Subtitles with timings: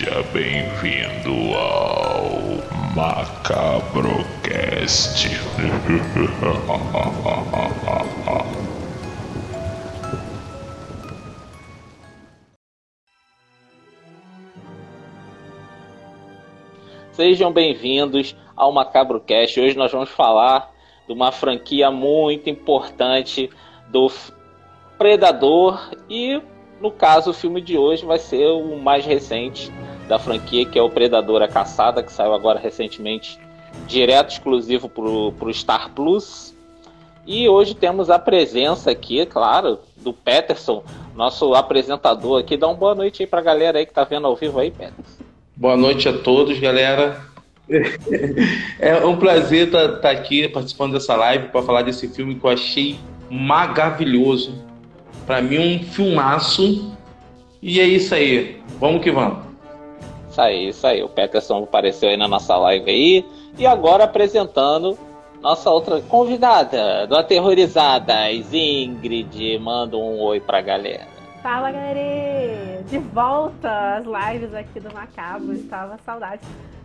[0.00, 2.32] Seja bem-vindo ao
[2.96, 4.08] Macabrocast.
[17.12, 19.60] Sejam bem-vindos ao Macabrocast.
[19.60, 20.72] Hoje nós vamos falar
[21.06, 23.50] de uma franquia muito importante
[23.90, 24.10] do
[24.96, 26.40] Predador e
[26.80, 29.70] no caso, o filme de hoje vai ser o mais recente
[30.10, 33.38] da franquia, que é o Predador a Caçada, que saiu agora recentemente,
[33.86, 36.52] direto exclusivo para o Star Plus.
[37.24, 40.82] E hoje temos a presença aqui, claro, do Peterson,
[41.14, 42.56] nosso apresentador aqui.
[42.56, 44.72] Dá uma boa noite aí para a galera aí que está vendo ao vivo aí,
[44.72, 45.22] Peterson.
[45.54, 47.30] Boa noite a todos, galera.
[48.80, 52.44] É um prazer estar tá, tá aqui participando dessa live para falar desse filme que
[52.44, 52.98] eu achei
[53.30, 54.54] maravilhoso
[55.24, 56.96] para mim, um filmaço.
[57.62, 58.60] E é isso aí.
[58.80, 59.49] Vamos que vamos.
[60.30, 61.02] Isso aí, isso aí.
[61.02, 63.26] O Peterson apareceu aí na nossa live aí.
[63.58, 64.96] E agora apresentando
[65.42, 69.58] nossa outra convidada do Aterrorizadas, Ingrid.
[69.58, 71.08] Manda um oi pra galera.
[71.42, 72.82] Fala, galera!
[72.88, 75.52] De volta às lives aqui do Macabro.
[75.52, 76.42] Estava saudade.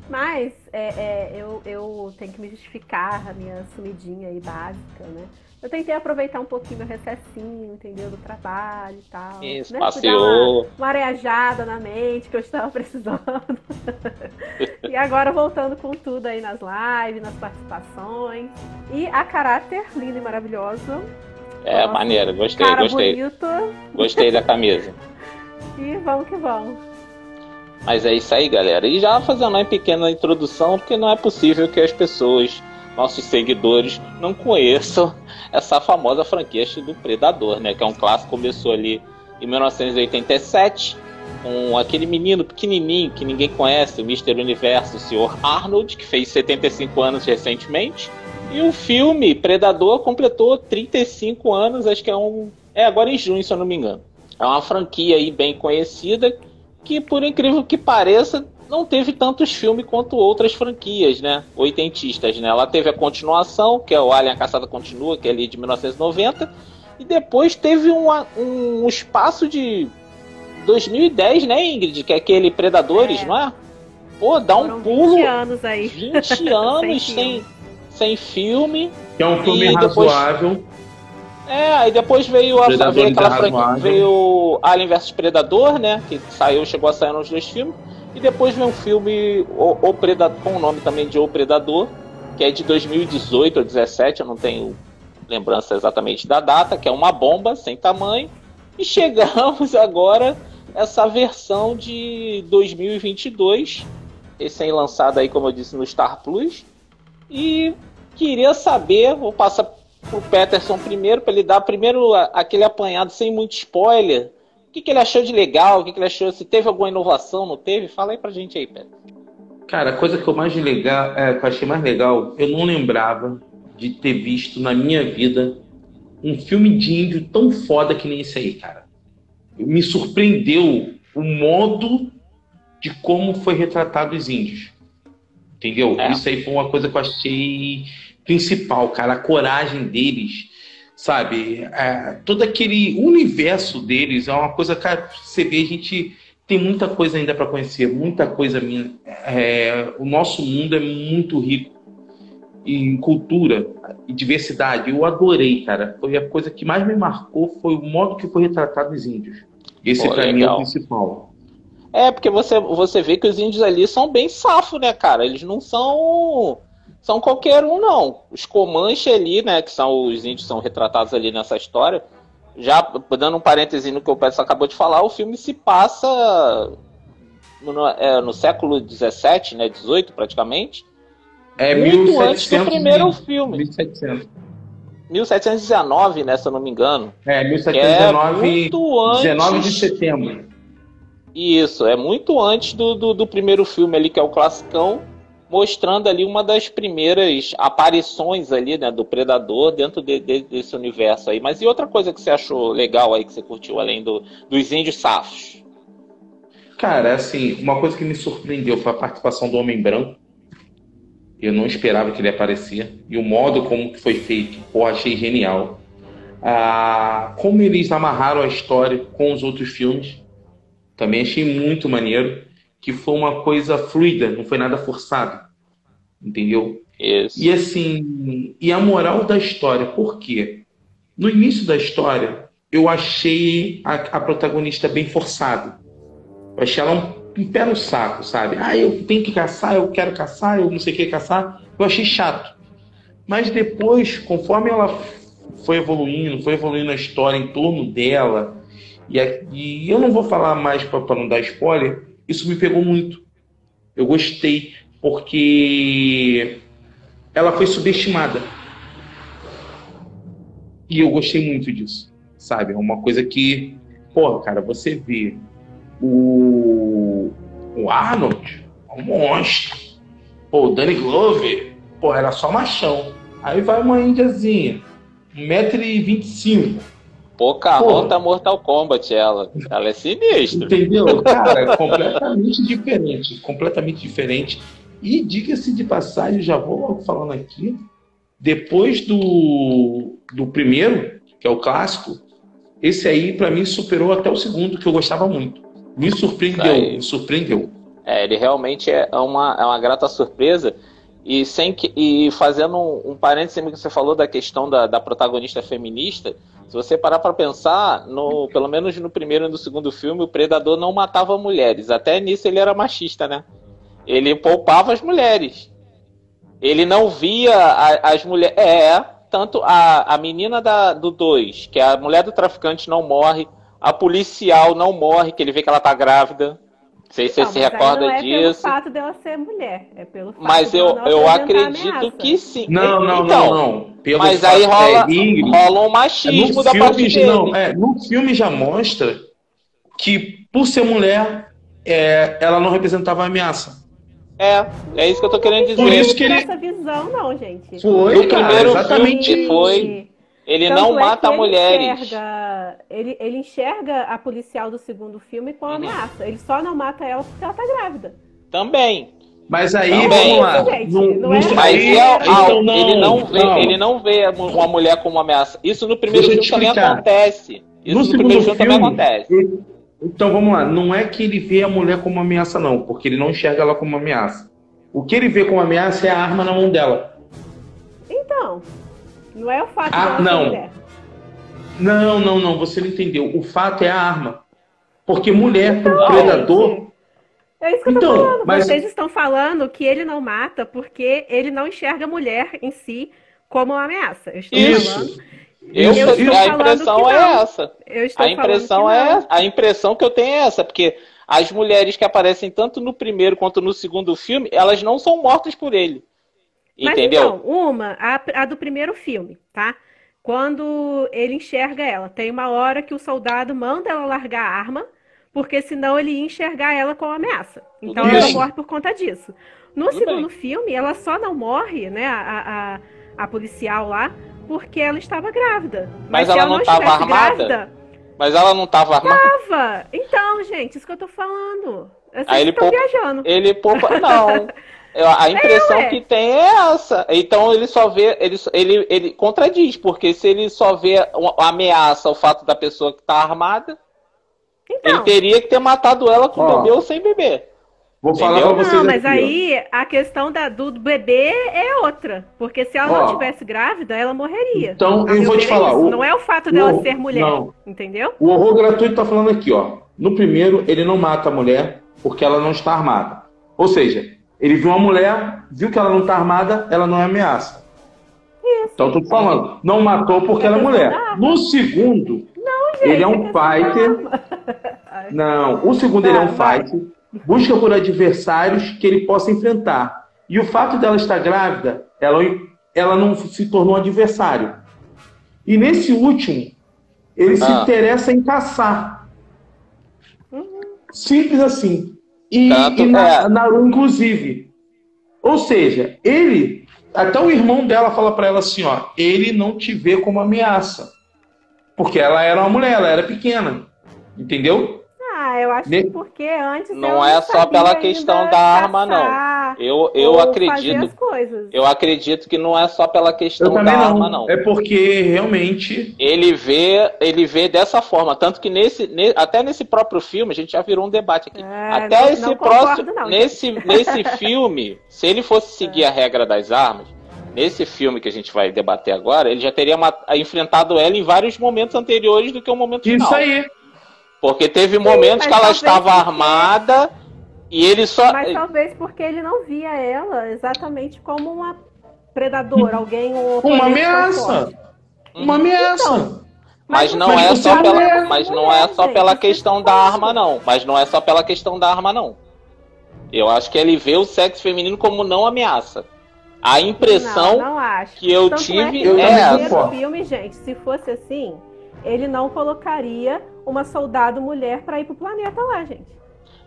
[0.09, 5.25] Mas é, é, eu, eu tenho que me justificar a minha sumidinha aí básica, né?
[5.65, 8.11] Eu tentei aproveitar um pouquinho meu recessinho, entendeu?
[8.11, 9.43] Do trabalho e tal.
[9.43, 9.79] Isso, né?
[9.79, 10.61] passeou.
[10.61, 13.19] Uma, uma areajada na mente que eu estava precisando.
[14.87, 18.51] e agora voltando com tudo aí nas lives, nas participações.
[18.93, 21.01] E a caráter linda e maravilhosa.
[21.63, 23.15] É, Nossa, maneiro, gostei, cara gostei.
[23.15, 23.47] Bonito.
[23.95, 24.93] Gostei da camisa.
[25.79, 26.77] e vamos que vamos.
[27.83, 28.85] Mas é isso aí, galera.
[28.85, 32.61] E já fazendo uma pequena introdução, porque não é possível que as pessoas
[32.95, 35.13] nossos seguidores não conheçam
[35.51, 37.73] essa famosa franquia do Predador, né?
[37.73, 39.01] Que é um clássico começou ali
[39.41, 40.97] em 1987
[41.43, 44.31] com aquele menino pequenininho que ninguém conhece, o Mr.
[44.31, 45.37] Universo, o Sr.
[45.43, 48.09] Arnold, que fez 75 anos recentemente.
[48.51, 52.49] E o filme Predador completou 35 anos, acho que é um.
[52.73, 54.01] É agora em junho, se eu não me engano.
[54.39, 56.37] É uma franquia aí bem conhecida
[56.83, 61.43] que, por incrível que pareça, não teve tantos filmes quanto outras franquias, né?
[61.55, 62.47] Oitentistas, né?
[62.47, 65.57] Ela teve a continuação, que é o Alien a Caçada Continua, que é ali de
[65.57, 66.51] 1990,
[66.99, 69.87] e depois teve um, um espaço de
[70.65, 72.03] 2010, né, Ingrid?
[72.03, 73.25] Que é aquele Predadores, é.
[73.25, 73.53] não é?
[74.19, 75.15] Pô, dá um pulo.
[75.15, 75.87] 20 anos aí.
[75.87, 77.45] 20 anos sem, sem,
[77.89, 78.91] sem filme.
[79.17, 80.63] Que é um filme razoável.
[81.47, 86.01] É, aí depois veio, a, veio aquela franquia, veio Alien vs Predador, né?
[86.09, 87.75] Que saiu, chegou a sair nos dois filmes.
[88.15, 91.89] E depois vem um filme o, o Predador, com o nome também de O Predador,
[92.37, 94.75] que é de 2018 ou 2017, eu não tenho
[95.27, 98.29] lembrança exatamente da data, que é uma bomba sem tamanho.
[98.79, 100.37] E chegamos agora
[100.73, 103.85] essa versão de 2022,
[104.39, 106.65] recém-lançada aí, como eu disse, no Star Plus.
[107.29, 107.73] E
[108.15, 109.65] queria saber, vou passar
[110.09, 114.31] pro Peterson primeiro, para ele dar primeiro aquele apanhado sem muito spoiler
[114.75, 115.79] que, que ele achou de legal?
[115.79, 116.29] O que, que ele achou?
[116.33, 117.87] Se teve alguma inovação, não teve?
[117.87, 118.89] Fala aí pra gente aí, Pedro.
[119.67, 122.65] Cara, a coisa que eu mais legal, é, que eu achei mais legal, eu não
[122.65, 123.41] lembrava
[123.77, 125.57] de ter visto na minha vida
[126.21, 128.85] um filme de índio tão foda que nem esse aí, cara.
[129.57, 132.11] Me surpreendeu o modo
[132.81, 134.71] de como foi retratado os índios.
[135.55, 135.97] Entendeu?
[135.99, 136.11] É.
[136.11, 137.85] Isso aí foi uma coisa que eu achei
[138.25, 139.13] principal, cara.
[139.13, 140.49] A coragem deles
[140.95, 141.63] sabe?
[141.63, 146.15] É, todo aquele universo deles é uma coisa, cara, você vê, a gente
[146.47, 148.91] tem muita coisa ainda para conhecer, muita coisa minha.
[149.05, 151.75] É, o nosso mundo é muito rico
[152.65, 153.67] em cultura
[154.07, 154.89] e diversidade.
[154.89, 155.97] Eu adorei, cara.
[155.99, 159.43] Foi a coisa que mais me marcou foi o modo que foi retratado os índios.
[159.83, 161.33] Esse para mim é o principal.
[161.93, 165.25] É, porque você, você vê que os índios ali são bem safos, né, cara?
[165.25, 166.57] Eles não são
[167.05, 168.21] são qualquer um, não.
[168.31, 172.03] Os Comanche ali, né, que são os índios são retratados ali nessa história.
[172.57, 172.81] Já
[173.15, 176.71] dando um parêntese no que o Pedro acabou de falar, o filme se passa
[177.61, 180.83] no, é, no século 17, né, 18 praticamente.
[181.59, 183.57] É muito 1700, antes do primeiro filme.
[183.59, 184.27] 1700.
[185.07, 187.13] 1719, né, se eu não me engano.
[187.23, 189.21] É, 1719, é muito antes...
[189.21, 190.45] 19 de setembro.
[191.35, 195.13] Isso, é muito antes do, do, do primeiro filme ali, que é o classicão
[195.49, 201.29] mostrando ali uma das primeiras aparições ali, né, do Predador dentro de, de, desse universo
[201.29, 201.39] aí.
[201.39, 204.71] Mas e outra coisa que você achou legal aí, que você curtiu, além do, dos
[204.71, 205.63] índios safos?
[206.77, 210.19] Cara, assim, uma coisa que me surpreendeu foi a participação do Homem Branco.
[211.39, 212.93] Eu não esperava que ele aparecia.
[213.09, 215.79] E o modo como foi feito, pô, achei genial.
[216.41, 220.21] Ah, como eles amarraram a história com os outros filmes,
[220.95, 222.44] também achei muito maneiro
[222.85, 225.43] que foi uma coisa fluida, não foi nada forçado.
[226.21, 226.83] Entendeu?
[226.99, 227.43] Isso.
[227.43, 230.61] E assim, e a moral da história, por quê?
[231.17, 235.79] No início da história, eu achei a, a protagonista bem forçada.
[236.55, 238.55] Eu achei ela um, um, pé no saco, sabe?
[238.59, 241.63] Ah, eu tenho que caçar, eu quero caçar, eu não sei o que caçar.
[241.79, 242.55] Eu achei chato.
[243.25, 244.95] Mas depois, conforme ela
[245.65, 248.63] foi evoluindo, foi evoluindo a história em torno dela,
[249.09, 249.19] e,
[249.51, 253.23] e eu não vou falar mais para não dar spoiler, isso me pegou muito.
[253.95, 256.59] Eu gostei, porque
[257.33, 258.41] ela foi subestimada.
[260.89, 262.73] E eu gostei muito disso, sabe?
[262.73, 263.75] É uma coisa que,
[264.13, 265.35] pô, cara, você vê
[266.01, 267.31] o,
[267.75, 269.77] o Arnold, é um monstro.
[270.51, 273.13] Pô, o Danny Glover, pô, era só machão.
[273.41, 274.81] Aí vai uma índiazinha,
[275.35, 276.79] 1,25m.
[277.37, 279.51] Pocahontas Mortal Kombat, ela.
[279.69, 280.65] Ela é sinistra.
[280.65, 281.21] Entendeu?
[281.23, 283.39] Cara, é completamente diferente.
[283.41, 284.61] Completamente diferente.
[285.01, 287.77] E diga-se de passagem, já vou logo falando aqui,
[288.39, 292.19] depois do, do primeiro, que é o clássico,
[292.81, 295.61] esse aí para mim superou até o segundo, que eu gostava muito.
[295.97, 297.69] Me surpreendeu, me surpreendeu.
[298.05, 300.75] É, ele realmente é uma, é uma grata surpresa.
[301.25, 304.99] E, sem que, e fazendo um, um parênteses que você falou da questão da, da
[304.99, 306.35] protagonista feminista,
[306.67, 310.27] se você parar para pensar, no, pelo menos no primeiro e no segundo filme, o
[310.27, 311.89] Predador não matava mulheres.
[311.89, 313.43] Até nisso ele era machista, né?
[314.05, 315.71] Ele poupava as mulheres.
[316.61, 318.55] Ele não via a, as mulheres.
[318.57, 323.01] É, tanto a, a menina da, do 2, que é a mulher do traficante não
[323.01, 323.47] morre,
[323.81, 326.59] a policial não morre, que ele vê que ela tá grávida.
[327.15, 328.41] Não sei se você se recorda não é disso.
[328.41, 332.65] pelo fato dela ser mulher, é pelo fato Mas eu, não eu acredito que sim.
[332.67, 333.81] Não, não, então, não, não.
[334.03, 337.25] Pelo Mas aí rola, é, Ingrid, rola um machismo no da parte filme, dele.
[337.25, 339.17] não, é, no filme já mostra
[339.97, 341.53] que, por ser mulher,
[341.85, 343.81] é, ela não representava ameaça.
[344.37, 344.65] É,
[344.97, 345.81] é isso que eu tô querendo dizer.
[345.81, 347.79] Por isso que ele- essa visão, não, gente.
[347.81, 349.25] Foi, No cara, primeiro exatamente.
[349.33, 350.09] filme foi.
[350.45, 352.01] Ele Tanto não é mata que ele mulheres.
[352.01, 352.21] Enxerga,
[352.89, 355.73] ele, ele enxerga a policial do segundo filme com Uhum.
[355.73, 356.27] ameaça.
[356.27, 358.15] Ele só não mata ela porque ela tá grávida.
[358.51, 359.13] Também.
[359.47, 360.09] Mas aí, Também.
[360.09, 360.63] vamos lá.
[360.63, 363.57] Gente, não é- Mas aí, é- então não, ele, não vê, não.
[363.59, 365.59] ele não vê uma mulher como ameaça.
[365.63, 367.63] Isso no primeiro filme também acontece.
[367.85, 369.31] Isso No no, primeiro filme, também acontece.
[369.33, 369.59] ele-
[370.01, 373.17] Então vamos lá, não é que ele vê a mulher como ameaça, não, porque ele
[373.17, 374.49] não enxerga ela como ameaça.
[374.91, 377.15] O que ele vê como ameaça é a arma na mão dela.
[378.09, 378.61] Então,
[379.35, 380.45] não é o fato Ah, ser não.
[380.45, 380.69] mulher.
[381.79, 383.35] Não, não, não, você não entendeu.
[383.35, 384.43] O fato é a arma.
[385.05, 386.69] Porque mulher pro Então, predador.
[386.69, 386.85] gente,
[387.61, 388.45] É isso que eu tô Então, falando.
[388.45, 392.71] mas- Vocês estão falando que ele não mata porque ele não enxerga a mulher em
[392.71, 393.11] si
[393.49, 394.31] como uma ameaça.
[394.31, 394.91] Eu estou Isso.
[394.93, 395.23] falando.
[395.73, 397.75] Eu, Isso, estou a falando impressão que é essa.
[397.87, 400.95] Eu estou A impressão é a impressão que eu tenho é essa, porque
[401.27, 405.55] as mulheres que aparecem tanto no primeiro quanto no segundo filme, elas não são mortas
[405.55, 406.03] por ele.
[406.79, 407.21] Mas Entendeu?
[407.21, 409.75] então, uma, a, a do primeiro filme, tá?
[410.25, 414.83] Quando ele enxerga ela, tem uma hora que o soldado manda ela largar a arma,
[415.31, 417.61] porque senão ele ia enxergar ela como ameaça.
[417.79, 418.33] Então Tudo ela bem.
[418.33, 419.31] morre por conta disso.
[419.75, 420.37] No Tudo segundo bem.
[420.37, 422.79] filme, ela só não morre, né, a,
[423.17, 424.11] a, a policial lá,
[424.47, 425.91] porque ela estava grávida.
[426.09, 427.05] Mas se ela ela não estava armada?
[427.35, 427.73] grávida,
[428.17, 429.19] Mas ela não estava armada.
[429.47, 429.85] tava.
[429.93, 431.91] Então, gente, isso que eu tô falando.
[432.11, 433.21] Vocês Aí ele estão poupa- viajando.
[433.25, 433.99] Ele poupa.
[433.99, 434.47] Não.
[435.03, 435.89] A impressão ué.
[435.89, 437.05] que tem é essa.
[437.09, 438.17] Então ele só vê.
[438.19, 442.55] Ele, ele, ele contradiz, porque se ele só vê uma uma ameaça ao fato da
[442.55, 443.77] pessoa que está armada,
[444.69, 446.57] ele Então, teria que ter matado ela com Ó.
[446.57, 447.43] bebê ou sem bebê.
[448.01, 448.53] Vou falar Entendeu?
[448.55, 449.25] pra vocês Não, mas aqui, ó.
[449.25, 452.27] aí a questão da, do bebê é outra.
[452.37, 452.99] Porque se ela Ó.
[453.01, 454.71] não tivesse grávida, ela morreria.
[454.73, 455.79] Então, A eu vou te é falar, isso.
[455.79, 457.21] o- Não é o fato dela o- ser mulher.
[457.21, 457.53] não.
[457.65, 458.13] Entendeu?
[458.19, 459.77] O horror gratuito tá falando aqui, ó.
[459.97, 463.23] No primeiro, ele não mata a mulher porque ela não está armada.
[463.57, 467.03] Ou seja, ele viu uma mulher, viu que ela não está armada, ela não é
[467.05, 467.63] ameaça.
[468.43, 468.71] Isso.
[468.73, 471.17] Então, eu tô falando, não matou porque ela é mulher.
[471.17, 472.27] No segundo,
[472.81, 473.99] ele é um Gente, fighter.
[475.11, 476.63] Não, o segundo ele é um vai.
[476.63, 476.81] fighter,
[477.25, 480.07] busca por adversários que ele possa enfrentar.
[480.27, 482.23] E o fato dela estar grávida, ela,
[482.73, 484.55] ela não se tornou adversário.
[485.45, 486.51] E nesse último,
[487.15, 487.61] ele se Ah.
[487.61, 489.07] interessa em caçar.
[490.31, 490.61] Uhum.
[490.91, 491.94] Simples assim.
[492.31, 493.29] E, Tanto e na, é.
[493.29, 494.51] Naru, inclusive.
[495.21, 496.65] Ou seja, ele.
[496.93, 500.93] Até o irmão dela fala pra ela assim: ó, ele não te vê como ameaça.
[501.75, 503.67] Porque ela era uma mulher, ela era pequena.
[504.17, 504.84] Entendeu?
[505.35, 508.85] Ah, eu acho Ne- que porque antes Não é só sabia pela questão da arma,
[508.85, 509.55] não.
[509.59, 510.93] Eu, eu acredito.
[511.51, 513.71] Eu acredito que não é só pela questão da não.
[513.71, 514.29] arma, não.
[514.29, 515.93] É porque realmente.
[515.99, 520.35] Ele vê, ele vê dessa forma, tanto que nesse, ne- até nesse próprio filme a
[520.35, 521.41] gente já virou um debate aqui.
[521.41, 525.85] É, até não- esse não concordo, próximo, não, nesse, nesse filme, se ele fosse seguir
[525.85, 526.87] a regra das armas,
[527.33, 529.77] nesse filme que a gente vai debater agora, ele já teria
[530.15, 533.07] enfrentado ela em vários momentos anteriores do que o momento final.
[533.07, 533.45] Isso aí.
[534.27, 536.89] Porque teve momentos mas que ela estava porque- armada
[537.51, 541.55] e ele só Mas talvez porque ele não via ela exatamente como uma
[542.13, 544.53] predadora, alguém um Uma oponente ameaça.
[545.13, 545.83] Uma ameaça.
[545.83, 546.21] Então,
[546.67, 550.11] Mas não Mas é só pela, mas não é só pela é questão da arma
[550.11, 552.17] não, mas não é só pela questão da arma não.
[553.13, 555.85] Eu acho que ele vê o sexo feminino como não ameaça.
[556.41, 557.97] A impressão não, não acho.
[557.97, 559.67] que eu Tanto tive é, que é essa.
[559.69, 561.35] filme, gente, se fosse assim,
[561.83, 565.95] ele não colocaria uma soldado mulher pra ir pro planeta lá, gente.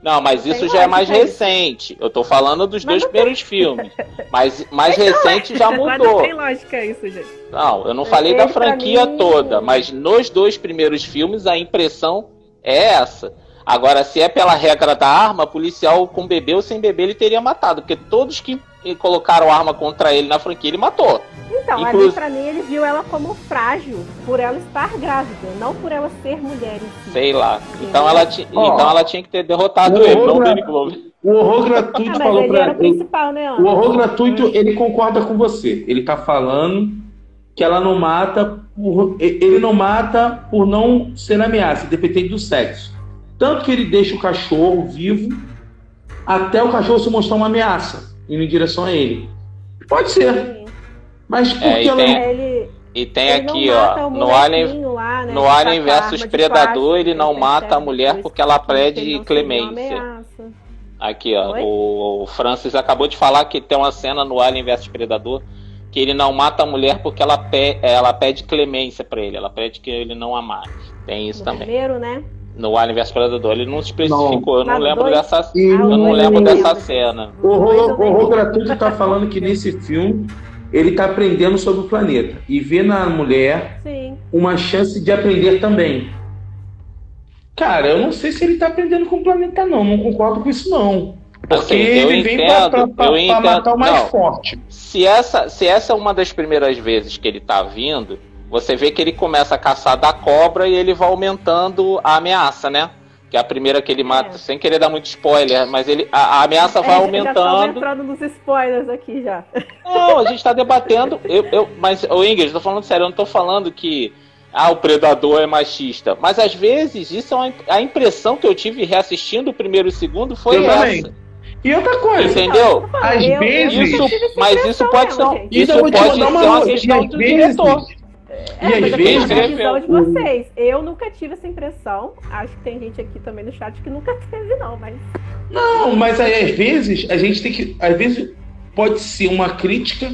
[0.02, 1.38] Não, mas Tem isso já é mais lógica isso.
[1.44, 1.96] recente.
[2.00, 3.90] Eu tô falando dos Mas dois primeiros filmes.
[4.30, 6.14] Mas mais recente já Mas mudou.
[6.14, 7.26] não tem lógica isso, gente.
[7.50, 11.56] Não, eu não falei da pra franquia mim- toda, mas nos dois primeiros filmes a
[11.58, 12.28] impressão
[12.62, 13.34] é essa.
[13.68, 17.38] Agora, se é pela regra da arma, policial com bebê ou sem bebê ele teria
[17.40, 18.58] matado, porque todos que
[18.98, 21.20] colocaram arma contra ele na franquia ele matou.
[21.50, 25.74] Então, Inclusive- ali pra mim ele viu ela como frágil por ela estar grávida, não
[25.74, 27.10] por ela ser mulher em si.
[27.12, 27.60] Sei lá.
[27.82, 30.62] Então ela, ti- Ó, então ela tinha que ter derrotado o ele, não o Danny
[30.62, 30.98] Glover.
[31.22, 33.52] O horror Ah, gratuito mas falou ele pra principal, né?
[33.52, 35.84] O horror gratuito, ele concorda com você.
[35.86, 36.90] Ele tá falando
[37.54, 39.16] que ela não mata por.
[39.20, 42.96] Ele não mata por não ser ameaça, independente do sexo.
[43.38, 45.36] Tanto que ele deixa o cachorro vivo
[46.26, 49.28] até o cachorro se mostrar uma ameaça, indo em direção a ele.
[49.88, 50.64] Pode ser, Sim.
[51.28, 52.22] mas por É, e que ela tem- não.
[52.30, 57.14] Ele, E tem ele aqui, ó, no Alien, lá, né, no Alien versus Predador, ele
[57.14, 60.18] não mata a mulher porque ela pede clemência.
[60.98, 61.52] Aqui, ó.
[61.52, 61.60] Oi?
[61.62, 65.42] O Francis acabou de falar que tem uma cena no Alien vs Predador
[65.92, 69.36] que ele não mata a mulher porque ela, pe ela pede clemência pra ele.
[69.36, 70.68] Ela pede que ele não a mate.
[71.06, 71.66] Tem isso No também.
[71.68, 72.22] primeiro, né?
[72.58, 73.52] No Alien vs Predador.
[73.52, 74.58] Ele não especificou.
[74.58, 75.52] Eu não lembro dois- dessa.
[75.54, 77.30] E Eu não lembro dessa cena.
[77.42, 80.26] O horror, gratuito tá falando que nesse filme
[80.72, 84.18] ele tá aprendendo sobre o planeta e vê na mulher Sim.
[84.32, 86.10] uma chance de aprender também.
[87.56, 89.82] Cara, eu não sei se ele tá aprendendo com o planeta, não.
[89.84, 91.16] Não concordo com isso, não.
[91.40, 93.42] Porque Assim, ele vem pra, entendo, pra- pra- pra entendo.
[93.44, 94.06] matar o mais Não.
[94.08, 94.58] forte.
[94.68, 98.18] Se essa, se essa é uma das primeiras vezes que ele tá vindo,
[98.50, 102.68] você vê que ele começa a caçar da cobra e ele vai aumentando a ameaça,
[102.70, 102.90] né?
[103.30, 104.38] Que é a primeira que ele mata, É.
[104.38, 107.76] sem querer dar muito spoiler, mas ele, a, a ameaça vai É, Já estamos aumentando.
[107.78, 109.44] entrando nos spoilers aqui já.
[109.84, 111.20] Não, a gente tá debatendo.
[111.24, 114.14] Eu, eu, mas, ô Ingrid, eu tô falando sério, eu não tô falando que
[114.50, 116.16] ah, o predador é machista.
[116.18, 119.90] Mas às vezes isso é uma, a impressão que eu tive reassistindo o primeiro e
[119.90, 120.78] o segundo foi Eu essa.
[120.80, 121.04] também.
[121.62, 122.88] E outra coisa, Entendeu?
[122.94, 125.60] Às vezes- Isso, mas isso pode ser, um- gente.
[125.60, 127.56] Isso pode ser uma questão do vezes-
[128.60, 128.60] diretor.
[128.60, 130.46] E É, às vezes- quero a visão de vocês.
[130.56, 132.12] Eu nunca tive essa impressão.
[132.30, 134.94] Acho que tem gente aqui também no chat que nunca teve, não, mas.
[135.50, 137.76] Não, mas aí, às vezes a gente tem que.
[137.80, 138.30] Às vezes
[138.74, 140.10] pode ser uma crítica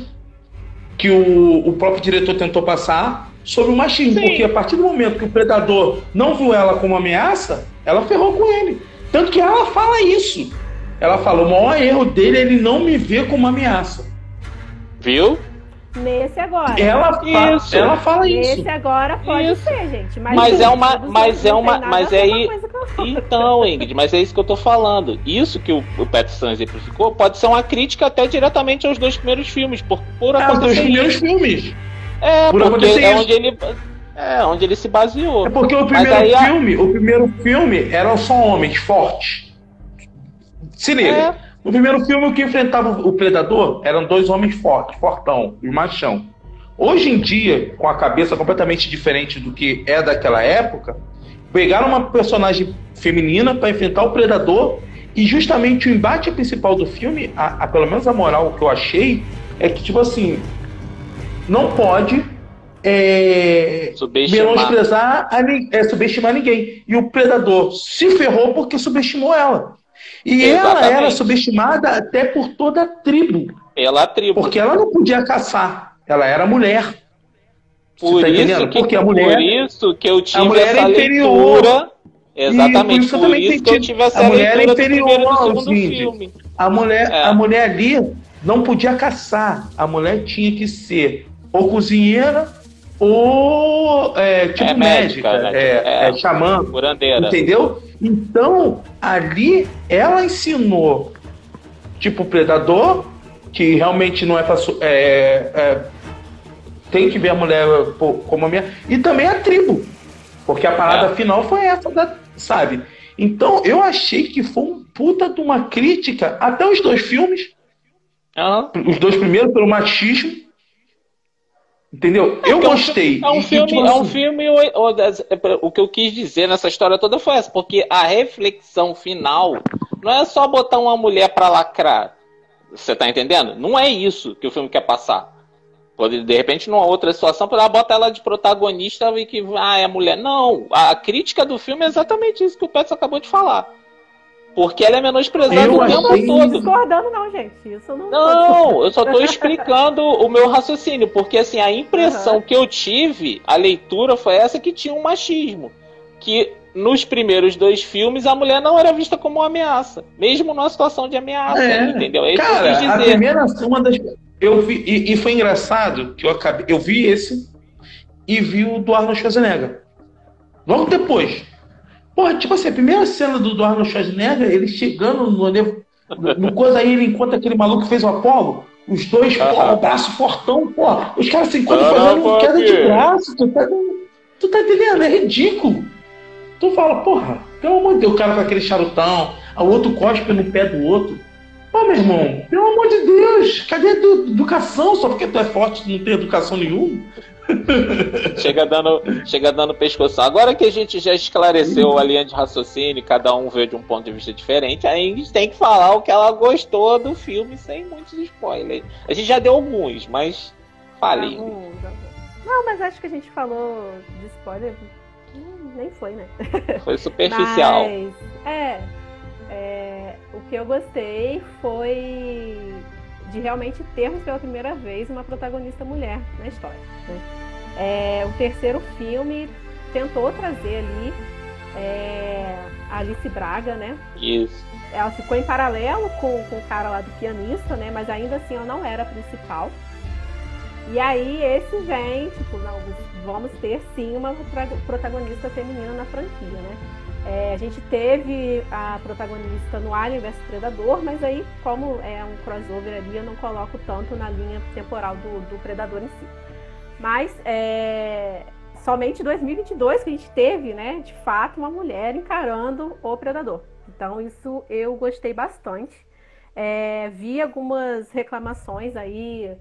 [0.97, 4.21] que o, o próprio diretor tentou passar sobre o machismo.
[4.21, 4.26] Sim.
[4.28, 8.33] Porque a partir do momento que o predador não viu ela como ameaça, ela ferrou
[8.33, 8.81] com ele.
[9.12, 10.52] Tanto que ela fala isso.
[11.00, 14.07] Ela fala: o maior erro dele é ele não me ver como ameaça.
[15.00, 15.38] Viu?
[15.96, 16.80] Nesse agora.
[16.80, 17.20] Ela,
[17.54, 17.76] Isso.
[17.76, 18.56] ela fala isso.
[18.56, 19.62] Nesse agora pode Isso.
[19.62, 20.18] ser, gente.
[20.18, 22.48] Mas, Mas é uma- mas é uma- mas é aí-.
[22.98, 25.20] Então, Ingrid, mas é isso que eu tô falando.
[25.24, 29.48] Isso que o, o Peterson exemplificou pode ser uma crítica até diretamente aos dois primeiros
[29.48, 31.74] filmes, por, por É, os dois primeiros filmes.
[32.20, 33.20] É, por porque é isso.
[33.22, 33.58] onde ele.
[34.16, 35.46] É, onde ele se baseou.
[35.46, 39.52] É porque o primeiro aí a- filme, o primeiro filme eram só homens fortes.
[40.72, 41.08] Se liga.
[41.10, 41.34] É.
[41.64, 46.26] No primeiro filme, o que enfrentava o predador eram dois homens fortes, fortão, e machão.
[46.76, 50.97] Hoje em dia, com a cabeça completamente diferente do que é daquela época,
[51.52, 54.80] pegaram uma personagem feminina para enfrentar o predador
[55.16, 58.68] e justamente o embate principal do filme, a, a- pelo menos a moral que eu
[58.68, 59.23] achei,
[59.59, 60.38] é que tipo assim,
[61.49, 62.23] não pode
[62.83, 64.47] é, Subestimar.
[64.47, 65.40] menosprezar, a,
[65.73, 66.83] é, subestimar ninguém.
[66.87, 69.76] E o predador se ferrou porque subestimou ela.
[70.25, 70.92] E ela Exatamente.
[70.94, 74.40] era subestimada até por toda a tribo, Pela tribo.
[74.40, 76.83] porque ela não podia caçar, ela era mulher.
[77.97, 78.68] Você Por tá isso, entendendo?
[78.68, 81.62] que, Porque a mulher- por isso que eu tive mulher é essa inferior.
[81.62, 81.90] leitura.
[82.37, 84.85] Exatamente, E por isso por isso que eu tive essa A mulher é leitura do
[84.94, 86.33] primeiro do filme.
[86.59, 87.23] A mulher, É.
[87.23, 89.68] a mulher ali não podia caçar.
[89.78, 92.49] A mulher tinha que ser ou cozinheira
[92.99, 95.50] ou é, tipo É médica, médica, né?
[95.54, 96.09] é, É.
[96.09, 97.26] é xamã, Curandeira.
[97.28, 97.80] entendeu?
[98.04, 101.12] Então ali ela ensinou
[101.99, 103.06] Tipo Predador,
[103.52, 104.56] que realmente não é pra.
[104.58, 105.84] su- É, é,
[106.90, 107.66] tem que ver a mulher
[108.28, 108.64] como a minha.
[108.88, 109.82] E também a tribo.
[110.44, 111.14] Porque a parada É.
[111.14, 112.82] final foi essa, da, sabe?
[113.16, 117.52] Então eu achei que foi um puta de uma crítica até os dois filmes.
[118.37, 118.70] Aham.
[118.87, 120.43] Os dois primeiros pelo machismo.
[121.94, 122.40] Entendeu?
[122.44, 123.20] eu é um gostei.
[123.22, 124.48] É um e, filme, tipo é um assim, filme.
[124.50, 124.72] o- é
[125.62, 129.54] O que eu quis dizer nessa história toda foi essa, porque a reflexão final
[130.02, 132.16] não é só botar uma mulher pra lacrar.
[132.72, 133.54] Você tá entendendo?
[133.54, 135.32] Não é isso que o filme quer passar.
[135.96, 139.86] Pode, de repente, numa outra situação, poder botar ela de protagonista e que ah, é
[139.86, 140.16] mulher.
[140.16, 143.72] Não, a crítica do filme é exatamente isso que o Petro acabou de falar.
[144.54, 146.50] Porque ela é menosprezada Eu o tempo achei todo.
[146.52, 147.52] Discordando, não, gente.
[147.66, 148.08] Isso não.
[148.11, 152.42] Não, eu só tô explicando o meu raciocínio, porque assim, a impressão Aham.
[152.42, 155.73] que eu tive, a leitura foi essa que tinha um machismo.
[156.20, 160.68] Que nos primeiros dois filmes a mulher não era vista como uma ameaça, mesmo numa
[160.70, 161.90] situação de ameaça, É.
[161.90, 162.25] entendeu?
[162.25, 163.11] É isso que Cara, eu quis a dizer.
[163.11, 163.96] primeira uma das.
[164.40, 166.66] Eu vi, e, e foi engraçado que eu acabei.
[166.68, 167.49] Eu vi esse
[168.26, 169.82] e vi o do Arnold Schwarzenegger.
[170.66, 171.42] Logo depois.
[172.14, 176.52] Porra, tipo assim, a primeira cena do, do Arnold Schwarzenegger, ele chegando no, no, no
[176.52, 178.64] coisa aí, ele encontra aquele maluco que fez o Apollo.
[178.87, 179.50] Os dois, Aham.
[179.50, 181.14] porra, o braço fortão, porra.
[181.16, 183.37] Os caras se encontram Caramba, fazendo queda de braço.
[183.37, 183.68] Tu tá,
[184.40, 185.02] tu tá entendendo?
[185.02, 185.85] É ridículo.
[186.61, 190.33] Tu fala, porra, pelo amor de Deus, o cara com aquele charutão, o outro cospe
[190.33, 191.18] no pé do outro.
[191.75, 194.95] Pô, meu irmão, pelo amor de Deus, cadê a edu- educação?
[194.95, 197.02] Só porque tu é forte não tem educação nenhuma?
[198.38, 200.21] Chega dando, chega dando pescoço.
[200.21, 203.83] Agora que a gente já esclareceu a linha de raciocínio, cada um vê de um
[203.83, 207.12] ponto de vista diferente, aí a gente tem que falar o que ela gostou do
[207.12, 208.85] filme sem muitos spoilers.
[209.09, 210.54] A gente já deu alguns, mas
[211.00, 211.35] fale.
[211.37, 212.45] Alguns, alguns.
[212.47, 213.90] Não, mas acho que a gente falou
[214.21, 214.75] de spoiler.
[215.35, 216.26] hum, Nem foi, né?
[216.85, 217.88] Foi superficial.
[217.90, 218.14] Mas,
[218.47, 218.81] é,
[219.54, 222.75] é, o que eu gostei foi
[223.30, 226.78] de realmente termos pela primeira vez uma protagonista mulher na história.
[227.08, 227.21] né?
[227.76, 229.49] É, o terceiro filme
[229.93, 231.12] tentou trazer ali
[231.76, 232.56] é,
[232.90, 233.97] a Alice Braga, né?
[234.17, 234.64] Isso.
[234.93, 237.90] Ela ficou em paralelo com, com o cara lá do pianista, né?
[237.93, 239.71] Mas ainda assim ela não era a principal.
[240.93, 242.78] E aí esse vem, tipo, não,
[243.25, 244.34] vamos ter sim uma
[244.86, 246.76] protagonista feminina na franquia, né?
[247.26, 252.37] É, a gente teve a protagonista no Alien vs Predador, mas aí, como é um
[252.45, 256.26] crossover ali, eu não coloco tanto na linha temporal do, do Predador em si.
[257.00, 258.43] Mas é,
[258.84, 263.63] somente em 2022 que a gente teve, né, de fato, uma mulher encarando o Predador.
[263.89, 265.97] Então, isso eu gostei bastante.
[266.54, 269.56] É, vi algumas reclamações aí,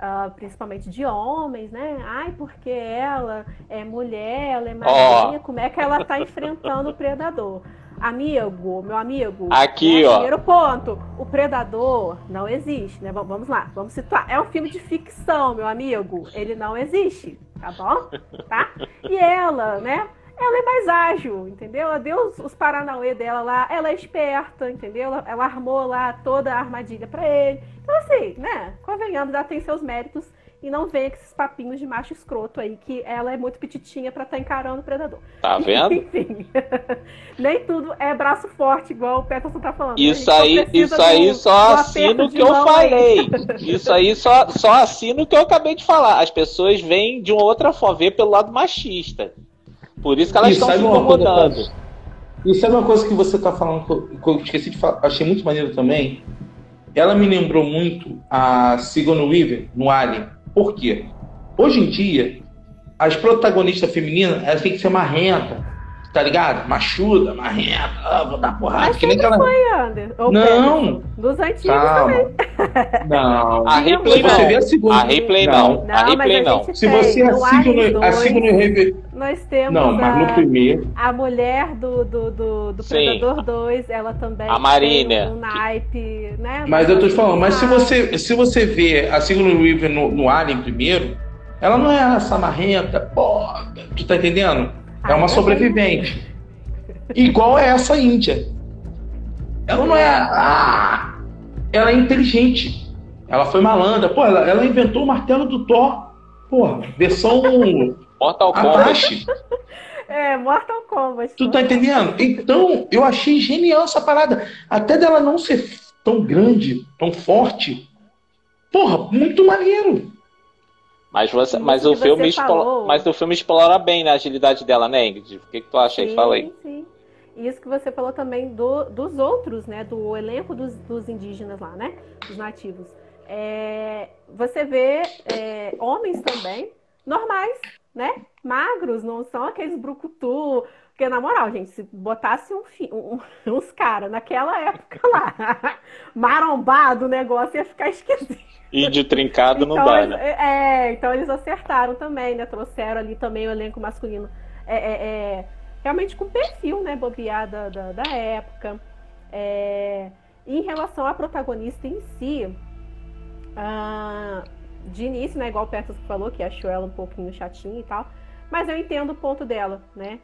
[0.00, 1.98] ah, principalmente de homens, né?
[2.04, 6.94] Ai, porque ela é mulher, ela é magrinha, como é que ela tá enfrentando o
[6.94, 7.62] predador?
[8.00, 9.48] Amigo, meu amigo.
[9.50, 10.12] Aqui, né, ó.
[10.14, 13.10] Primeiro ponto, o predador não existe, né?
[13.10, 14.24] Vamos- Vamos lá, vamos situar.
[14.30, 16.28] É um filme de ficção, meu amigo.
[16.32, 18.08] Ele não existe, tá bom?
[18.48, 18.68] Tá?
[19.02, 20.08] E ela, né?
[20.40, 21.82] Ela é mais ágil, entendeu?
[21.88, 25.04] Ela deu os, os paranauê dela lá, ela é esperta, entendeu?
[25.12, 27.60] Ela, ela armou lá toda a armadilha pra ele.
[27.82, 28.74] Então, assim, né?
[28.82, 30.24] Convenhamos, ela tem seus méritos
[30.62, 34.10] e não venha com esses papinhos de macho escroto aí, que ela é muito petitinha
[34.10, 35.20] pra estar encarando o predador.
[35.40, 35.92] Tá vendo?
[35.94, 36.46] Enfim,
[37.38, 39.98] nem tudo é braço forte, igual o Peterson tá falando.
[39.98, 42.90] Isso A gente aí, isso aí do- só do assino o que eu mão aí.
[42.90, 43.28] falei.
[43.74, 46.20] Isso aí só, só assino o que eu acabei de falar.
[46.20, 49.32] As pessoas vêm de uma outra forma, vê pelo lado machista.
[50.02, 51.54] Por isso que elas estão se coisa, incomodando.
[51.54, 51.72] Tati?
[52.44, 55.00] E sabe uma coisa que você tá falando que eu, que eu esqueci de falar,
[55.02, 56.22] achei muito maneiro também?
[56.94, 60.26] Ela me lembrou muito a Sigourney Weaver no Alien.
[60.54, 61.06] Por quê?
[61.56, 62.40] Hoje em dia,
[62.98, 65.64] as protagonistas femininas, elas têm que ser marrenta,
[66.12, 66.68] tá ligado?
[66.68, 69.36] Machuda, marrenta, ah, vou dar porrada, Mas que nem aquela...
[69.36, 70.10] Foi, Ander.
[70.18, 71.02] Ou Não.
[71.16, 72.12] Dos antigos Calma.
[72.12, 72.26] também.
[73.08, 73.68] Não.
[73.68, 74.58] A Ripley Se você vê não.
[74.58, 75.00] a Sigourney...
[75.00, 75.84] A Replay não.
[75.84, 76.64] Não, A Replay a não.
[76.74, 77.02] Se tem.
[77.02, 78.94] você No assina Alien a 2, Sigourney Weaver...
[79.12, 80.88] Nós temos Não, mas a, no primeiro...
[80.94, 82.84] a mulher do, do, do, do.
[82.84, 85.30] Predador 2, ela também A Marina.
[85.30, 86.64] um naipe, né?
[86.68, 89.90] Mas eu tô te falando, mas se Ah, você, se você vê a Sigourney Weaver
[89.90, 91.16] no, no Alien primeiro,
[91.60, 93.44] ela não é essa marrenta, pô,
[93.96, 94.70] tu tá entendendo?
[95.08, 96.22] É Ah, uma é sobrevivente.
[97.14, 98.46] Igual é essa índia.
[99.66, 100.06] Ela não é.
[100.06, 101.18] Ah,
[101.72, 102.86] ela é inteligente.
[103.26, 104.10] Ela foi malandra.
[104.10, 106.08] Pô, ela, ela inventou o martelo do Thor.
[106.50, 107.42] Porra, versão
[108.20, 109.26] Mortal Kombat.
[110.10, 111.34] É, Mortal Kombat.
[111.36, 112.14] Tu tá entendendo?
[112.18, 114.48] Então, eu achei genial essa parada.
[114.70, 115.68] Até dela não ser
[116.02, 117.86] tão grande, tão forte.
[118.72, 120.10] Porra, muito maneiro.
[121.10, 122.86] Mas, você, mas, o filme falou.
[122.86, 125.36] mas o filme explora bem né, a agilidade dela, né, Ingrid?
[125.36, 126.10] O que, que tu acha aí?
[126.10, 126.52] Sim, Fala aí.
[126.62, 126.86] sim.
[127.36, 129.84] isso que você falou também do, dos outros, né?
[129.84, 131.96] Do elenco dos, dos indígenas lá, né?
[132.26, 132.86] Dos nativos.
[133.26, 136.72] É, você vê é, homens também,
[137.06, 137.58] normais,
[137.94, 138.22] né?
[138.44, 140.64] Magros, não são aqueles brucutu.
[140.98, 143.20] Porque, na moral, gente, se botasse um, um,
[143.54, 145.78] uns caras naquela época lá,
[146.12, 148.36] marombado, o negócio ia ficar esquisito.
[148.72, 150.30] E de trincado então, não dá, né?
[150.30, 152.44] É, então eles acertaram também, né?
[152.46, 154.28] Trouxeram ali também o elenco masculino.
[154.66, 155.48] É, é, é
[155.84, 156.96] realmente com perfil, né?
[156.96, 158.80] Bobeada da, da, época.
[159.30, 160.10] É,
[160.44, 162.52] em relação à protagonista em si,
[163.56, 164.42] ah,
[164.86, 165.48] de início, né?
[165.48, 168.08] Igual o Petrus falou, que achou ela um pouquinho chatinha e tal.
[168.50, 170.18] Mas eu entendo o ponto dela, né?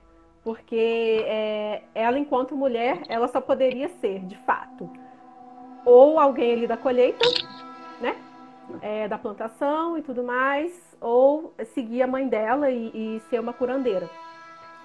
[0.44, 4.88] Porque é, ela, enquanto mulher, ela só poderia ser, de fato,
[5.85, 7.26] ou alguém ali da colheita,
[8.00, 8.14] né?
[8.83, 13.52] É, da plantação e tudo mais, ou seguir a mãe dela e, e ser uma
[13.52, 14.09] curandeira.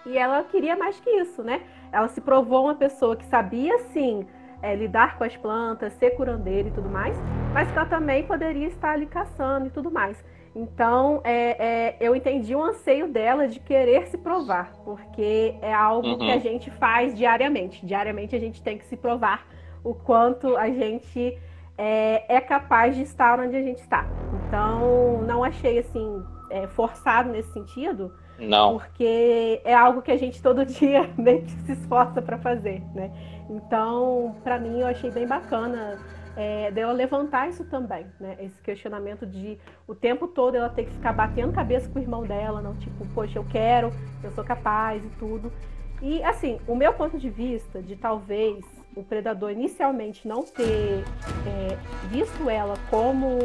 [0.06, 1.62] E ela queria mais que isso, né?
[1.91, 4.26] Ela se provou uma pessoa que sabia, sim,
[4.62, 7.15] é, lidar com as plantas, ser curandeira e tudo mais,
[7.54, 10.24] mas que ela também poderia estar ali caçando e tudo mais.
[10.55, 16.07] Então, é, é, eu entendi o anseio dela de querer se provar, porque é algo
[16.07, 16.17] uhum.
[16.17, 17.85] que a gente faz diariamente.
[17.85, 19.45] Diariamente a gente tem que se provar
[19.83, 21.38] o quanto a gente
[21.77, 24.05] é, é capaz de estar onde a gente está.
[24.47, 28.12] Então, não achei assim é, forçado nesse sentido.
[28.39, 28.79] Não.
[28.79, 33.12] Porque é algo que a gente todo dia meio que se esforça para fazer, né?
[33.49, 35.99] Então, para mim, eu achei bem bacana
[36.39, 38.38] é, dela levantar isso também, né?
[38.39, 42.23] Esse questionamento de o tempo todo ela ter que ficar batendo cabeça com o irmão
[42.23, 43.91] dela, não tipo, poxa, eu quero,
[44.23, 45.52] eu sou capaz e tudo.
[46.02, 48.63] E assim, o meu ponto de vista de talvez
[48.95, 51.04] o predador inicialmente não ter
[51.45, 53.38] é, visto ela como,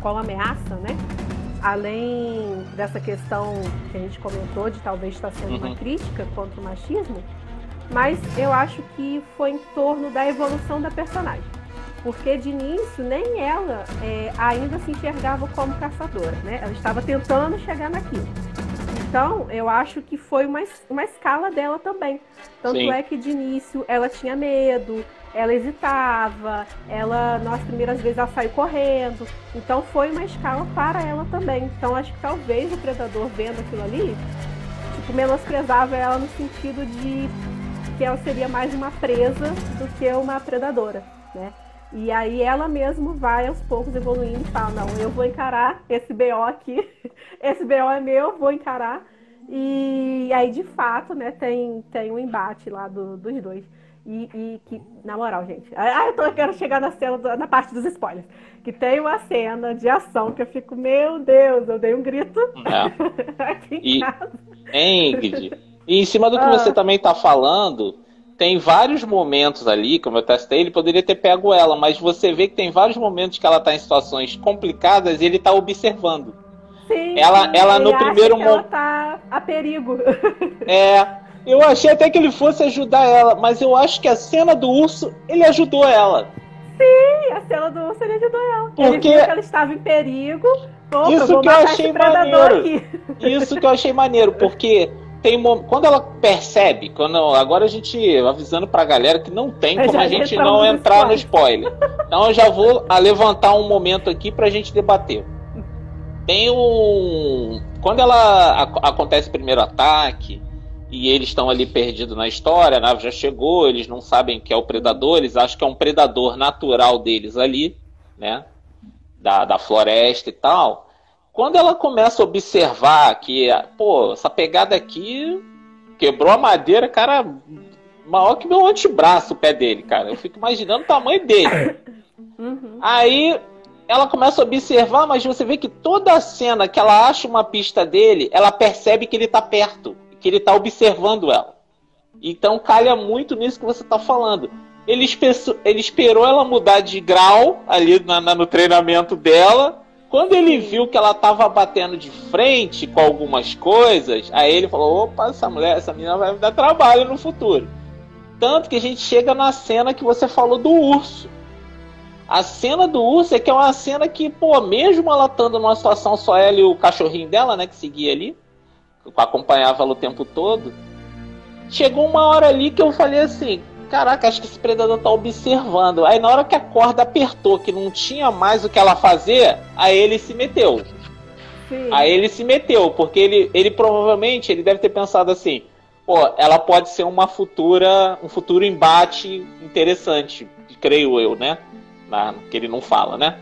[0.00, 0.96] como ameaça, né?
[1.62, 3.52] Além dessa questão
[3.90, 5.66] que a gente comentou de talvez estar sendo uhum.
[5.66, 7.22] uma crítica contra o machismo,
[7.92, 11.44] mas eu acho que foi em torno da evolução da personagem.
[12.02, 16.58] Porque de início nem ela é, ainda se enxergava como caçadora, né?
[16.62, 18.26] Ela estava tentando chegar naquilo.
[19.08, 22.18] Então, eu acho que foi uma, uma escala dela também.
[22.62, 22.90] Tanto Sim.
[22.90, 28.50] é que de início ela tinha medo, ela hesitava, ela, nas primeiras vezes, ela saiu
[28.50, 29.28] correndo.
[29.54, 31.64] Então, foi uma escala para ela também.
[31.76, 34.16] Então, acho que talvez o predador vendo aquilo ali,
[34.96, 37.28] tipo, menosprezava ela no sentido de
[37.96, 41.02] que ela seria mais uma presa do que uma predadora,
[41.34, 41.52] né?
[41.92, 46.12] E aí ela mesmo vai aos poucos evoluindo e fala, não, eu vou encarar esse
[46.12, 46.88] BO aqui,
[47.40, 49.06] esse BO é meu, vou encarar.
[49.48, 53.64] E aí, de fato, né, tem, tem um embate lá do, dos dois.
[54.06, 57.46] E, e, que, na moral, gente, ah, eu, tô, eu quero chegar na cena, na
[57.46, 58.26] parte dos spoilers.
[58.64, 62.40] Que tem uma cena de ação que eu fico, meu Deus, eu dei um grito.
[62.40, 63.42] É.
[63.42, 64.32] aqui em e, casa.
[64.72, 65.52] Ingrid,
[65.86, 66.50] e em cima do que ah.
[66.50, 67.96] você também está falando,
[68.36, 72.48] tem vários momentos ali, como eu testei, ele poderia ter pego ela, mas você vê
[72.48, 76.34] que tem vários momentos que ela está em situações complicadas e ele está observando.
[76.86, 78.52] Sim, ela, ela no primeiro momento.
[78.52, 79.98] Ela tá a perigo.
[80.66, 81.22] É.
[81.44, 84.70] Eu achei até que ele fosse ajudar ela, mas eu acho que a cena do
[84.70, 86.28] urso, ele ajudou ela.
[86.76, 88.70] Sim, a cena do urso ele ajudou ela.
[88.70, 90.46] Porque ele viu que ela estava em perigo.
[90.94, 92.82] Opa, isso que eu achei maneiro.
[93.20, 94.88] Isso que eu achei maneiro, porque
[95.22, 99.98] tem quando ela percebe, quando agora a gente avisando pra galera que não tem como
[99.98, 101.72] a gente não entrar no spoiler.
[102.06, 105.24] Então eu já vou levantar um momento aqui pra gente debater.
[106.26, 110.42] Tem um quando ela a, acontece o primeiro ataque
[110.90, 114.52] e eles estão ali perdidos na história, a nave já chegou, eles não sabem que
[114.52, 117.76] é o predador, eles acham que é um predador natural deles ali,
[118.18, 118.44] né?
[119.18, 120.81] Da, da floresta e tal.
[121.32, 125.42] Quando ela começa a observar que, pô, essa pegada aqui
[125.98, 127.24] quebrou a madeira, cara,
[128.06, 130.10] maior que meu antebraço o pé dele, cara.
[130.10, 131.76] Eu fico imaginando o tamanho dele.
[132.38, 132.78] Uhum.
[132.82, 133.40] Aí
[133.88, 137.42] ela começa a observar, mas você vê que toda a cena que ela acha uma
[137.42, 141.56] pista dele, ela percebe que ele tá perto, que ele tá observando ela.
[142.22, 144.50] Então calha muito nisso que você tá falando.
[144.86, 145.06] Ele,
[145.64, 149.81] ele esperou ela mudar de grau ali na, na, no treinamento dela
[150.12, 155.04] quando ele viu que ela tava batendo de frente com algumas coisas, aí ele falou:
[155.04, 157.66] opa, essa mulher, essa menina vai me dar trabalho no futuro.
[158.38, 161.30] Tanto que a gente chega na cena que você falou do urso.
[162.28, 165.74] A cena do urso é que é uma cena que, pô, mesmo ela estando numa
[165.74, 168.36] situação só ela e o cachorrinho dela, né, que seguia ali,
[169.16, 170.74] acompanhava ela o tempo todo,
[171.70, 173.62] chegou uma hora ali que eu falei assim:
[173.92, 176.06] caraca, acho que esse predador tá observando.
[176.06, 179.58] Aí na hora que a corda apertou, que não tinha mais o que ela fazer,
[179.76, 180.80] aí ele se meteu.
[181.68, 181.90] Sim.
[181.92, 185.64] Aí ele se meteu, porque ele, ele provavelmente ele deve ter pensado assim:
[186.06, 190.48] pô, ela pode ser uma futura, um futuro embate interessante,
[190.80, 191.58] creio eu, né?
[192.08, 193.36] Na, que ele não fala, né?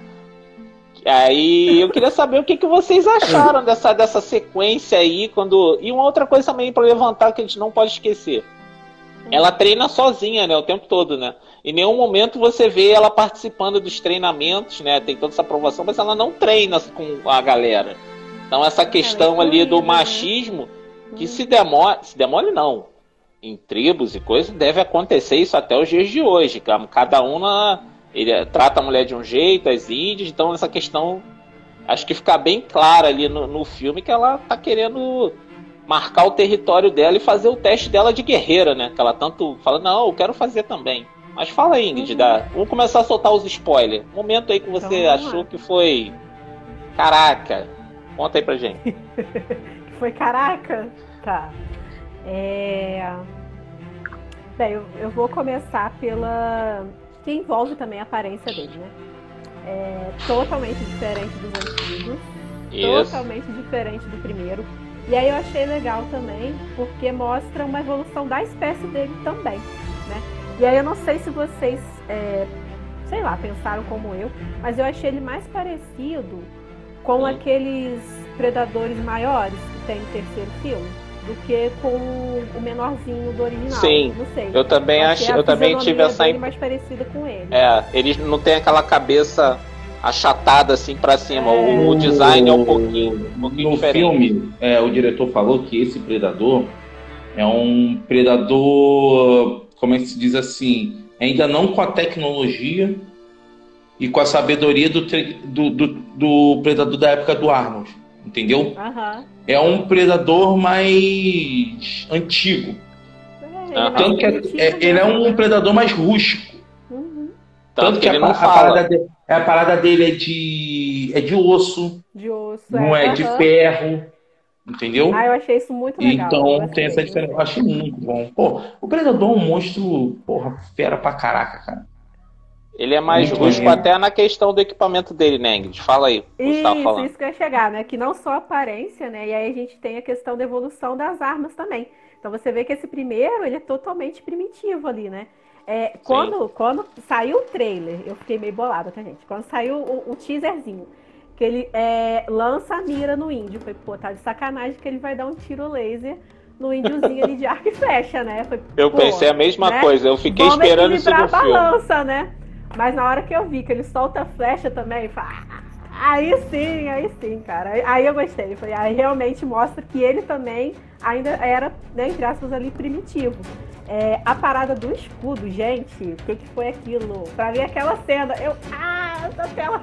[1.06, 5.78] Aí eu queria saber o que, que vocês acharam dessa, dessa sequência aí, quando.
[5.80, 8.42] E uma outra coisa também para levantar que a gente não pode esquecer.
[9.30, 11.34] Ela treina sozinha, né, o tempo todo, né?
[11.64, 15.00] Em nenhum momento você vê ela participando dos treinamentos, né?
[15.00, 17.96] Tem toda essa aprovação, mas ela não treina com a galera.
[18.46, 20.68] Então essa questão ali do machismo,
[21.16, 22.86] que se demore, se demore não,
[23.42, 26.60] em tribos e coisas, deve acontecer isso até os dias de hoje.
[26.90, 31.22] Cada uma ele trata a mulher de um jeito, as índias, então essa questão
[31.86, 35.32] acho que fica bem clara ali no, no filme que ela tá querendo
[35.90, 38.92] marcar o território dela e fazer o teste dela de guerreira, né?
[38.94, 41.04] Que ela tanto fala, não, eu quero fazer também.
[41.34, 42.16] Mas fala aí, Ingrid, uhum.
[42.16, 42.46] dá.
[42.52, 44.04] vamos começar a soltar os spoilers.
[44.14, 46.12] Momento aí que você então, achou que foi.
[46.96, 47.66] Caraca!
[48.16, 48.94] Conta aí pra gente.
[49.98, 50.88] foi caraca?
[51.24, 51.50] Tá.
[52.24, 53.12] É...
[54.56, 56.86] Bem, eu, eu vou começar pela.
[57.24, 58.90] que envolve também a aparência dele, né?
[59.66, 62.20] É totalmente diferente dos antigos.
[62.70, 63.10] Isso.
[63.10, 64.64] Totalmente diferente do primeiro.
[65.10, 70.22] E aí eu achei legal também, porque mostra uma evolução da espécie dele também, né?
[70.60, 72.46] E aí eu não sei se vocês, é,
[73.08, 74.30] sei lá, pensaram como eu,
[74.62, 76.44] mas eu achei ele mais parecido
[77.02, 77.34] com Sim.
[77.34, 78.00] aqueles
[78.36, 80.88] predadores maiores que tem no terceiro filme
[81.26, 83.80] do que com o menorzinho do original.
[83.80, 84.50] Sim, não sei.
[84.54, 87.48] Eu também achei, eu também tive essa impressão mais parecida com ele.
[87.50, 89.58] É, eles não tem aquela cabeça
[90.02, 91.50] achatada assim para cima.
[91.50, 91.54] É.
[91.54, 94.02] O, o, design é um pouquinho, um pouquinho no diferente.
[94.02, 96.64] No filme, é, o diretor falou que esse predador
[97.36, 102.96] é um predador, como é que se diz assim, ainda não com a tecnologia
[103.98, 105.86] e com a sabedoria do, do, do,
[106.16, 107.90] do predador da época do Arnold,
[108.26, 108.74] entendeu?
[108.76, 109.24] Uhum.
[109.46, 112.74] É um predador mais antigo.
[113.72, 116.49] É, Tanto que é, é, ele é um predador mais rústico.
[117.80, 121.34] Tanto, Tanto que, que a, a, parada dele, a parada dele é de, é de
[121.34, 122.04] osso.
[122.14, 124.04] De osso, Não é, é de ferro.
[124.66, 125.12] Entendeu?
[125.14, 126.26] Ah, eu achei isso muito legal.
[126.28, 127.32] Então tem essa diferença.
[127.32, 128.30] Eu achei muito bom.
[128.34, 131.86] Pô, o Predador é um monstro, porra, fera pra caraca, cara.
[132.78, 135.82] Ele é mais muito rústico até na questão do equipamento dele, né, Ingrid?
[135.82, 136.24] Fala aí.
[136.38, 137.84] Isso, isso que eu ia chegar, né?
[137.84, 139.28] Que não só a aparência, né?
[139.28, 141.88] E aí a gente tem a questão da evolução das armas também.
[142.18, 145.26] Então você vê que esse primeiro, ele é totalmente primitivo ali, né?
[145.70, 149.24] É, quando, quando saiu o trailer, eu fiquei meio bolada, tá, gente?
[149.24, 150.88] Quando saiu o, o teaserzinho,
[151.36, 154.98] que ele é, lança a mira no índio, foi, pô, tá de sacanagem que ele
[154.98, 156.18] vai dar um tiro laser
[156.58, 158.42] no índiozinho ali de arco e flecha, né?
[158.42, 159.80] Foi, eu pensei a mesma né?
[159.80, 162.34] coisa, eu fiquei Vamos esperando isso no balança, né?
[162.76, 166.88] Mas na hora que eu vi que ele solta a flecha também, ah, aí sim,
[166.88, 167.74] aí sim, cara.
[167.86, 168.56] Aí eu gostei.
[168.56, 173.36] Foi, aí realmente mostra que ele também ainda era, né, entre aspas, ali primitivo.
[173.92, 177.24] É, a parada do escudo, gente, o que, que foi aquilo?
[177.34, 178.56] Pra ver aquela cena, eu.
[178.72, 179.82] Ah, essa tela.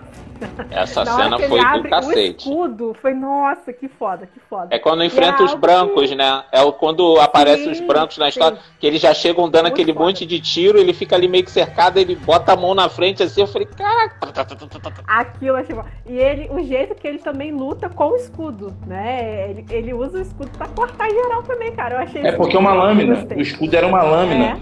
[0.71, 2.47] Essa cena foi do cacete.
[2.47, 4.67] O escudo foi, nossa, que foda, que foda.
[4.73, 6.15] É quando enfrenta é os brancos, que...
[6.15, 6.43] né?
[6.53, 8.63] É quando aparecem os brancos na história, sim.
[8.79, 10.05] que eles já chegam dando Muito aquele foda.
[10.05, 13.23] monte de tiro, ele fica ali meio que cercado, ele bota a mão na frente
[13.23, 14.17] assim, eu falei, caraca.
[15.07, 15.83] Aquilo achei bom.
[16.05, 19.49] E ele, o jeito que ele também luta com o escudo, né?
[19.49, 21.95] Ele, ele usa o escudo pra cortar geral também, cara.
[21.95, 23.27] Eu achei É porque é uma lâmina.
[23.35, 24.59] O escudo era uma uma lâmina.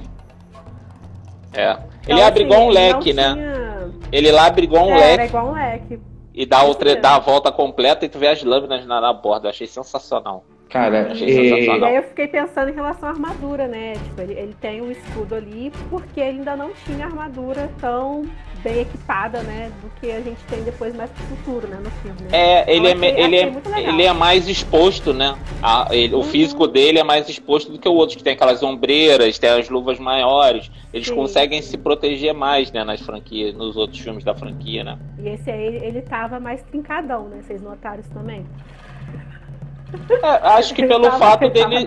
[1.53, 1.61] É.
[1.61, 1.71] é.
[2.07, 3.33] Ele então, abre assim, igual um leque, né?
[3.33, 3.91] Tinha...
[4.11, 5.21] Ele abre igual um é, leque.
[5.21, 5.99] É igual um leque.
[6.33, 9.47] E dá, outra, dá a volta completa e tu vê as lâminas na, na borda.
[9.47, 10.43] Eu achei sensacional.
[10.69, 11.65] Cara, achei é...
[11.65, 13.93] E aí eu fiquei pensando em relação à armadura, né?
[13.93, 18.25] Tipo, ele, ele tem o um escudo ali porque ele ainda não tinha armadura tão
[18.65, 22.19] bem equipada, né, do que a gente tem depois mais pro futuro, né, no filme.
[22.23, 22.29] Né?
[22.31, 25.37] É, ele, então, é, achei, ele, é, ele é mais exposto, né?
[25.61, 26.21] A, ele, uhum.
[26.21, 29.51] O físico dele é mais exposto do que o outro, que tem aquelas ombreiras, tem
[29.51, 30.71] as luvas maiores.
[30.91, 31.13] Eles Sim.
[31.13, 34.97] conseguem se proteger mais, né, nas franquias, nos outros filmes da franquia, né?
[35.19, 37.41] E esse aí, ele tava mais trincadão, né?
[37.43, 38.43] Vocês notaram isso também?
[40.23, 41.85] É, acho que pelo fato dele.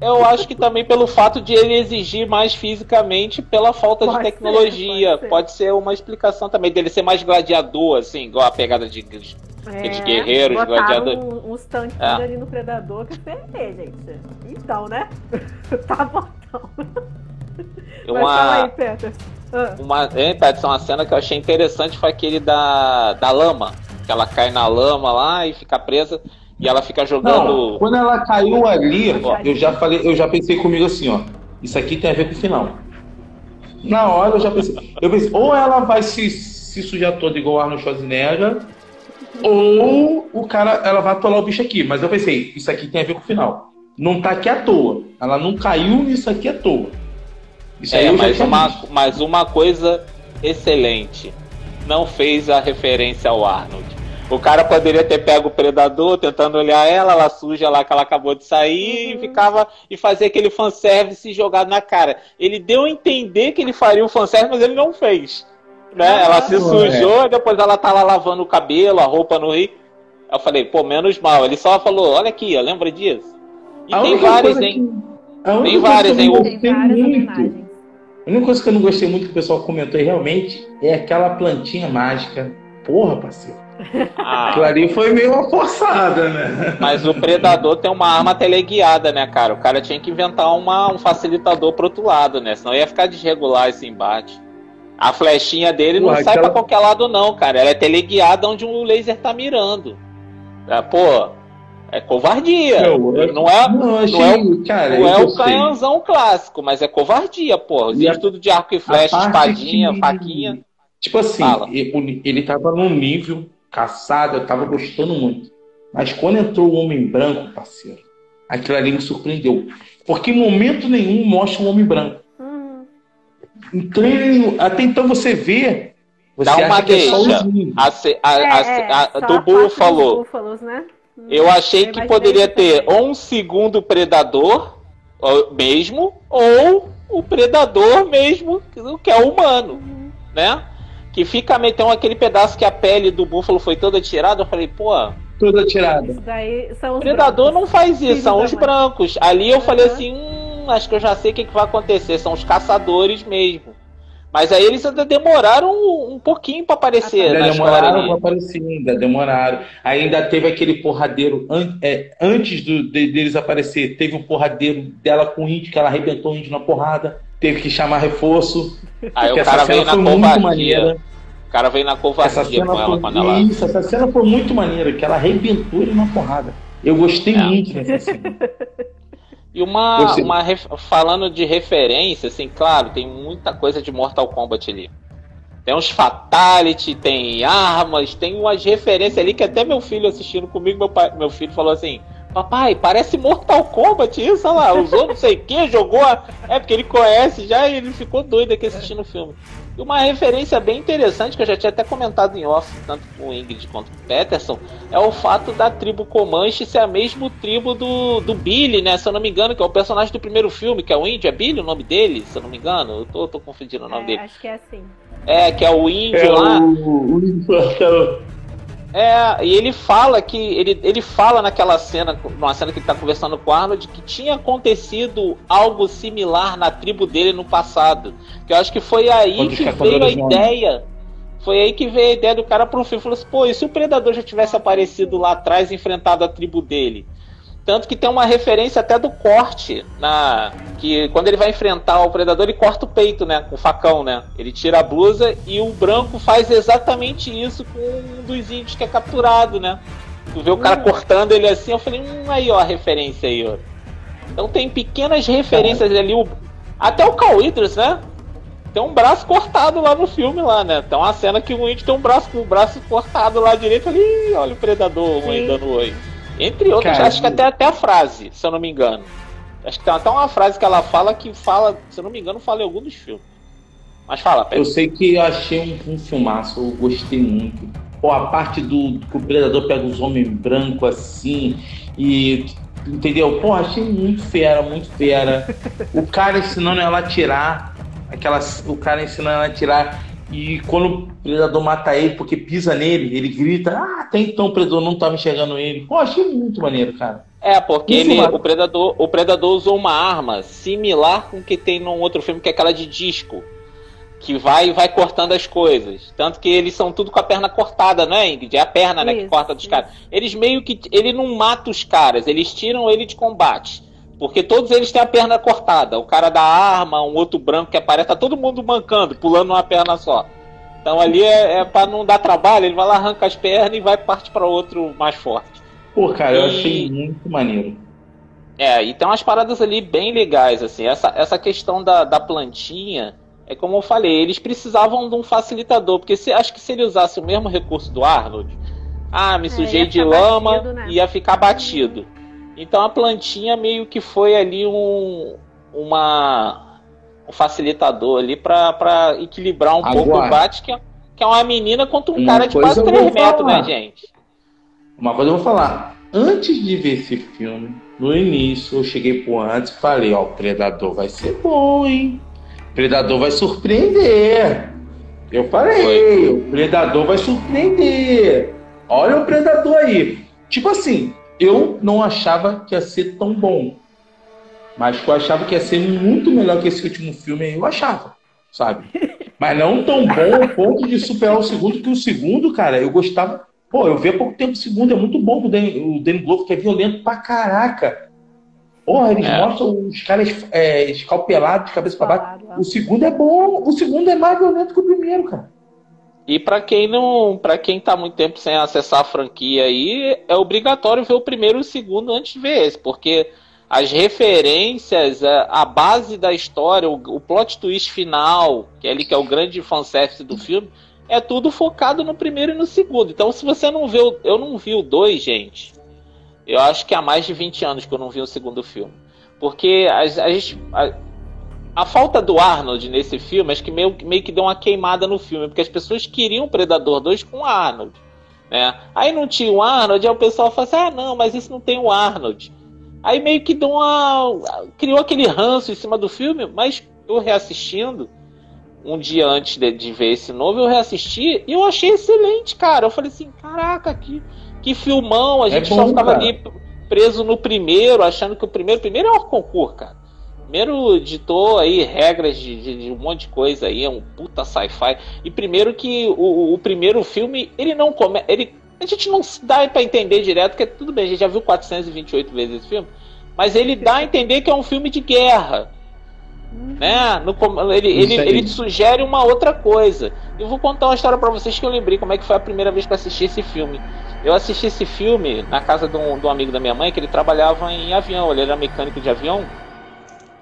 [0.00, 4.24] Eu acho que também pelo fato de ele exigir mais fisicamente pela falta pode de
[4.24, 5.12] tecnologia.
[5.12, 5.72] Ser, pode, pode, ser.
[5.72, 10.64] uma explicação também dele ser mais gladiador, assim, igual a pegada de, de, é, guerreiros,
[10.64, 11.24] gladiadores.
[11.24, 12.04] Um, uns tanques é.
[12.06, 14.20] ali no Predador que ferrei, gente.
[14.46, 15.08] Então, né?
[15.88, 16.70] tá bom, então.
[18.08, 19.12] Uma, aí, Peter.
[19.52, 19.76] Ah.
[19.78, 23.72] Uma, hein, Peterson, uma cena que eu achei interessante foi aquele da, da lama.
[24.04, 26.20] Que ela cai na lama lá e fica presa
[26.58, 27.72] e ela fica jogando.
[27.72, 29.14] Não, quando ela caiu ali,
[29.44, 31.20] eu já falei, eu já pensei comigo assim, ó.
[31.62, 32.76] Isso aqui tem a ver com o final.
[33.84, 34.94] Na hora eu já pensei.
[35.00, 38.58] Eu pensei, ou ela vai se, se sujar toda igual o Arnold Schwarzenegger,
[39.42, 41.84] ou o cara, ela vai atolar o bicho aqui.
[41.84, 43.70] Mas eu pensei, isso aqui tem a ver com o final.
[43.98, 45.02] Não tá aqui à toa.
[45.20, 46.90] Ela não caiu nisso aqui à toa.
[47.80, 50.04] Isso é, mas uma, mas uma coisa
[50.42, 51.32] excelente.
[51.86, 53.95] Não fez a referência ao Arnold.
[54.28, 58.02] O cara poderia ter pego o predador tentando olhar ela, ela suja lá que ela
[58.02, 59.14] acabou de sair uhum.
[59.14, 62.16] e ficava e fazer aquele fanservice jogado na cara.
[62.38, 65.46] Ele deu a entender que ele faria o fanservice, mas ele não fez.
[65.94, 66.08] Né?
[66.08, 67.26] Ah, ela se sujou é.
[67.26, 69.70] e depois ela tá lá lavando o cabelo, a roupa no rio.
[70.30, 71.44] Eu falei, pô, menos mal.
[71.44, 73.36] Ele só falou, olha aqui, ó, lembra disso?
[73.86, 74.90] E a tem vários, hein?
[75.44, 75.62] Que...
[75.62, 76.32] Tem vários, hein?
[76.42, 77.66] Tem várias
[78.26, 81.30] a única coisa que eu não gostei muito que o pessoal comentou realmente é aquela
[81.36, 82.50] plantinha mágica.
[82.84, 83.65] Porra, parceiro.
[84.16, 84.58] Ah.
[84.64, 86.76] Ali foi meio uma forçada, né?
[86.80, 89.54] Mas o predador tem uma arma teleguiada, né, cara?
[89.54, 92.54] O cara tinha que inventar uma, um facilitador pro outro lado, né?
[92.54, 94.40] Senão ia ficar desregular esse embate.
[94.98, 96.40] A flechinha dele não sai aquela...
[96.40, 97.60] pra qualquer lado, não, cara.
[97.60, 99.96] Ela é teleguiada onde o laser tá mirando.
[100.66, 101.28] É, pô,
[101.92, 102.80] é covardia.
[102.80, 106.62] Não, é, não é, não, achei, não é, o, cara, não é o canhãozão clássico,
[106.62, 107.86] mas é covardia, pô.
[107.86, 110.58] Os estudos de arco e flecha, espadinha, que, faquinha.
[110.98, 115.50] Tipo assim, ele, ele tava num nível caçado, eu tava gostando muito.
[115.92, 118.00] Mas quando entrou o Homem Branco, parceiro,
[118.48, 119.66] aquilo ali me surpreendeu.
[120.06, 122.20] Porque em momento nenhum mostra um Homem Branco.
[122.40, 122.86] Hum.
[123.74, 124.04] Então,
[124.58, 125.92] até então você vê.
[126.38, 127.14] Você Dá uma deixa.
[127.14, 130.16] É a, a, a, a, do Búfalo.
[130.16, 130.84] Búfalos, né?
[131.28, 134.78] Eu achei que poderia ter ou um segundo predador
[135.52, 138.62] mesmo, ou o predador mesmo,
[139.02, 140.10] que é o humano, uhum.
[140.34, 140.62] né?
[141.16, 144.42] Que fica metendo aquele pedaço que a pele do búfalo foi toda tirada.
[144.42, 144.92] Eu falei, pô.
[145.40, 146.12] Toda tirada.
[146.12, 147.60] o predador brancos.
[147.60, 149.16] não faz isso, são os brancos.
[149.18, 149.62] Ali eu uhum.
[149.62, 152.18] falei assim, hum, acho que eu já sei o que, que vai acontecer.
[152.18, 153.74] São os caçadores mesmo.
[154.30, 158.94] Mas aí eles ainda demoraram um, um pouquinho para aparecer ainda demoraram para aparecer, ainda
[158.94, 159.60] demoraram.
[159.82, 165.24] Ainda teve aquele porradeiro an é, antes do, de, deles aparecer, teve um porradeiro dela
[165.24, 168.78] com o índio que ela arrebentou o índio na porrada, teve que chamar reforço.
[169.14, 170.96] Aí o cara veio na covardia.
[171.46, 173.38] O cara veio na covardia com ela foi, quando ela.
[173.40, 176.52] Isso, essa cena foi muito maneira, que ela arrebentou ele na porrada.
[176.82, 177.42] Eu gostei é.
[177.42, 178.36] muito dessa cena.
[179.54, 180.44] E uma, uma
[180.76, 184.90] falando de referência, assim, claro, tem muita coisa de Mortal Kombat ali.
[185.64, 190.78] Tem uns fatality, tem armas, tem umas referências ali que até meu filho assistindo comigo,
[190.78, 192.00] meu, pai, meu filho falou assim:
[192.36, 196.02] Papai, parece Mortal Kombat isso, olha lá, usou não sei o que, jogou.
[196.04, 196.22] A...
[196.46, 199.34] É porque ele conhece já e ele ficou doido aqui assistindo o filme.
[199.74, 203.30] E uma referência bem interessante, que eu já tinha até comentado em off, tanto com
[203.30, 204.58] o Ingrid quanto com o Peterson,
[204.92, 208.98] é o fato da tribo Comanche ser a mesma tribo do, do Billy, né?
[208.98, 211.06] Se eu não me engano, que é o personagem do primeiro filme, que é o
[211.06, 211.28] índio.
[211.28, 212.98] É Billy o nome dele, se eu não me engano?
[212.98, 214.18] Eu tô, tô confundindo o nome é, dele.
[214.18, 214.84] Acho que é assim.
[215.26, 216.60] É, que é o índio é lá.
[216.60, 218.26] O, o,
[218.96, 220.38] é, e ele fala que.
[220.38, 224.00] Ele, ele fala naquela cena, numa cena que ele tá conversando com o Arnold, que
[224.00, 228.14] tinha acontecido algo similar na tribo dele no passado.
[228.46, 230.84] Que eu acho que foi aí que veio a ideia.
[231.40, 233.02] Foi aí que veio a ideia do cara pro filme.
[233.02, 236.28] Falou assim, pô, e se o Predador já tivesse aparecido lá atrás e enfrentado a
[236.28, 237.04] tribo dele?
[237.66, 242.10] Tanto que tem uma referência até do corte, na que quando ele vai enfrentar o
[242.10, 243.40] predador, ele corta o peito, né?
[243.40, 244.22] Com o facão, né?
[244.38, 248.84] Ele tira a blusa e o branco faz exatamente isso com um dos índios que
[248.84, 249.80] é capturado, né?
[250.32, 250.84] Tu vê o cara hum.
[250.84, 253.56] cortando ele assim, eu falei, hum, aí ó a referência aí, ó.
[254.30, 256.24] Então tem pequenas referências ali, o...
[256.78, 257.98] até o Cal Idris, né?
[258.72, 260.82] Tem um braço cortado lá no filme lá, né?
[260.82, 264.34] Tem uma cena que o índio tem um braço, um braço cortado lá direito ali,
[264.34, 265.92] olha o predador um dando oi.
[266.38, 269.04] Entre outras, acho que até, até a frase, se eu não me engano.
[269.64, 272.20] Acho que tem até uma frase que ela fala que fala, se eu não me
[272.20, 273.24] engano, fala em algum dos filmes.
[274.06, 274.60] Mas fala, Pedro.
[274.60, 277.68] Eu sei que eu achei um, um filmaço, eu gostei muito.
[278.00, 281.58] Pô, a parte do que o predador pega os homens brancos assim
[281.98, 282.46] e.
[282.86, 283.40] Entendeu?
[283.40, 285.44] Pô, achei muito fera, muito fera.
[285.92, 287.74] o cara ensinando ela a atirar.
[288.08, 292.74] Aquelas, o cara ensinando ela a atirar e quando o predador mata ele porque pisa
[292.74, 295.86] nele, ele grita: Ah, até então o predador não estava enxergando ele.
[295.86, 297.24] Pô, achei muito maneiro, cara.
[297.40, 301.78] É, porque ele, o, predador, o predador usou uma arma similar com o que tem
[301.78, 303.42] num outro filme, que é aquela de disco.
[304.18, 306.12] Que vai vai cortando as coisas.
[306.16, 308.56] Tanto que eles são tudo com a perna cortada, né, Ingrid?
[308.56, 309.90] É a perna, né, que corta dos caras.
[310.10, 310.80] Eles meio que.
[310.90, 313.85] Ele não mata os caras, eles tiram ele de combate.
[314.18, 315.98] Porque todos eles têm a perna cortada.
[315.98, 319.62] O cara da arma, um outro branco que aparece, tá todo mundo mancando, pulando uma
[319.62, 320.26] perna só.
[320.80, 323.80] Então ali é, é para não dar trabalho, ele vai lá, arranca as pernas e
[323.80, 325.60] vai parte para outro mais forte.
[325.94, 326.38] Pô, cara, e...
[326.38, 327.76] eu achei muito maneiro.
[328.58, 330.86] É, e tem umas paradas ali bem legais, assim.
[330.86, 333.14] Essa, essa questão da, da plantinha,
[333.46, 336.84] é como eu falei, eles precisavam de um facilitador, porque se, acho que se ele
[336.84, 338.56] usasse o mesmo recurso do Arnold,
[339.12, 340.86] ah, me é, sujei de lama, batido, né?
[340.88, 342.06] ia ficar batido.
[342.56, 345.36] Então a plantinha meio que foi ali um,
[345.74, 346.80] uma,
[347.28, 350.80] um facilitador ali para equilibrar um Agora, pouco o bate, que é,
[351.14, 354.08] que é uma menina contra um cara de quase eu 3 vou metros, né, gente?
[354.98, 355.94] Uma coisa eu vou falar.
[356.12, 360.26] Antes de ver esse filme, no início, eu cheguei pro antes e falei, ó, o
[360.28, 362.20] Predador vai ser bom, hein?
[362.70, 364.72] O Predador vai surpreender.
[365.30, 368.54] Eu falei, o Predador vai surpreender.
[368.88, 370.24] Olha o Predador aí.
[370.48, 373.76] Tipo assim, eu não achava que ia ser tão bom.
[374.76, 378.14] Mas eu achava que ia ser muito melhor que esse último filme aí, eu achava,
[378.52, 378.84] sabe?
[379.38, 382.90] Mas não tão bom ao ponto de superar o segundo, que o segundo, cara, eu
[382.90, 383.46] gostava.
[383.70, 386.20] Pô, eu vi há pouco tempo o segundo, é muito bom o Danny, o Danny
[386.20, 388.10] Glover, que é violento pra caraca.
[388.86, 389.38] Porra, eles É.
[389.38, 392.46] mostram os caras é, escalpelados de cabeça pra baixo.
[392.58, 395.50] O segundo é bom, o segundo é mais violento que o primeiro, cara.
[396.26, 400.36] E pra quem não, para quem tá muito tempo sem acessar a franquia aí, é
[400.36, 403.30] obrigatório ver o primeiro e o segundo antes de ver esse, porque
[403.70, 409.04] as referências, a, a base da história, o, o plot twist final, que é ali
[409.04, 410.68] que é o grande fanservice do filme,
[411.08, 413.10] é tudo focado no primeiro e no segundo.
[413.10, 415.72] Então, se você não vê, o, eu não vi o dois, gente.
[416.46, 418.92] Eu acho que há mais de 20 anos que eu não vi o segundo filme.
[419.38, 420.58] Porque a, a gente.
[420.72, 421.05] A,
[421.76, 425.18] a falta do Arnold nesse filme, acho que meio, meio que deu uma queimada no
[425.18, 427.92] filme, porque as pessoas queriam Predador 2 com o Arnold.
[428.50, 428.74] Né?
[428.94, 431.60] Aí não tinha o Arnold, aí o pessoal fala assim: ah, não, mas isso não
[431.60, 432.50] tem o Arnold.
[433.02, 434.40] Aí meio que deu uma.
[434.78, 438.08] criou aquele ranço em cima do filme, mas eu reassistindo,
[438.82, 442.86] um dia antes de, de ver esse novo, eu reassisti e eu achei excelente, cara.
[442.86, 444.22] Eu falei assim: caraca, que,
[444.62, 446.24] que filmão, a É gente bom, só ficava cara.
[446.24, 446.42] ali
[446.88, 448.80] preso no primeiro, achando que o primeiro.
[448.80, 450.05] Primeiro é um concurso, cara.
[450.46, 454.44] Primeiro ditou aí regras de, de- de um monte de coisa aí, é um puta
[454.44, 454.96] sci-fi.
[455.24, 459.66] E primeiro que o, o primeiro filme, ele não come, ele A gente não dá
[459.68, 462.86] pra entender direto, porque tudo bem, a gente já viu 428 vezes esse filme,
[463.36, 465.72] mas ele dá a entender que é um filme de guerra.
[466.78, 467.18] Né?
[467.20, 467.34] No
[467.72, 470.12] ele, ele, ele sugere uma outra coisa.
[470.38, 472.40] Eu vou contar uma história pra vocês que eu lembrei como é que foi a
[472.40, 473.80] primeira vez que eu assisti esse filme.
[474.22, 477.00] Eu assisti esse filme na casa de um, de um amigo da minha mãe, que
[477.00, 479.50] ele trabalhava em avião, ele era mecânico de avião.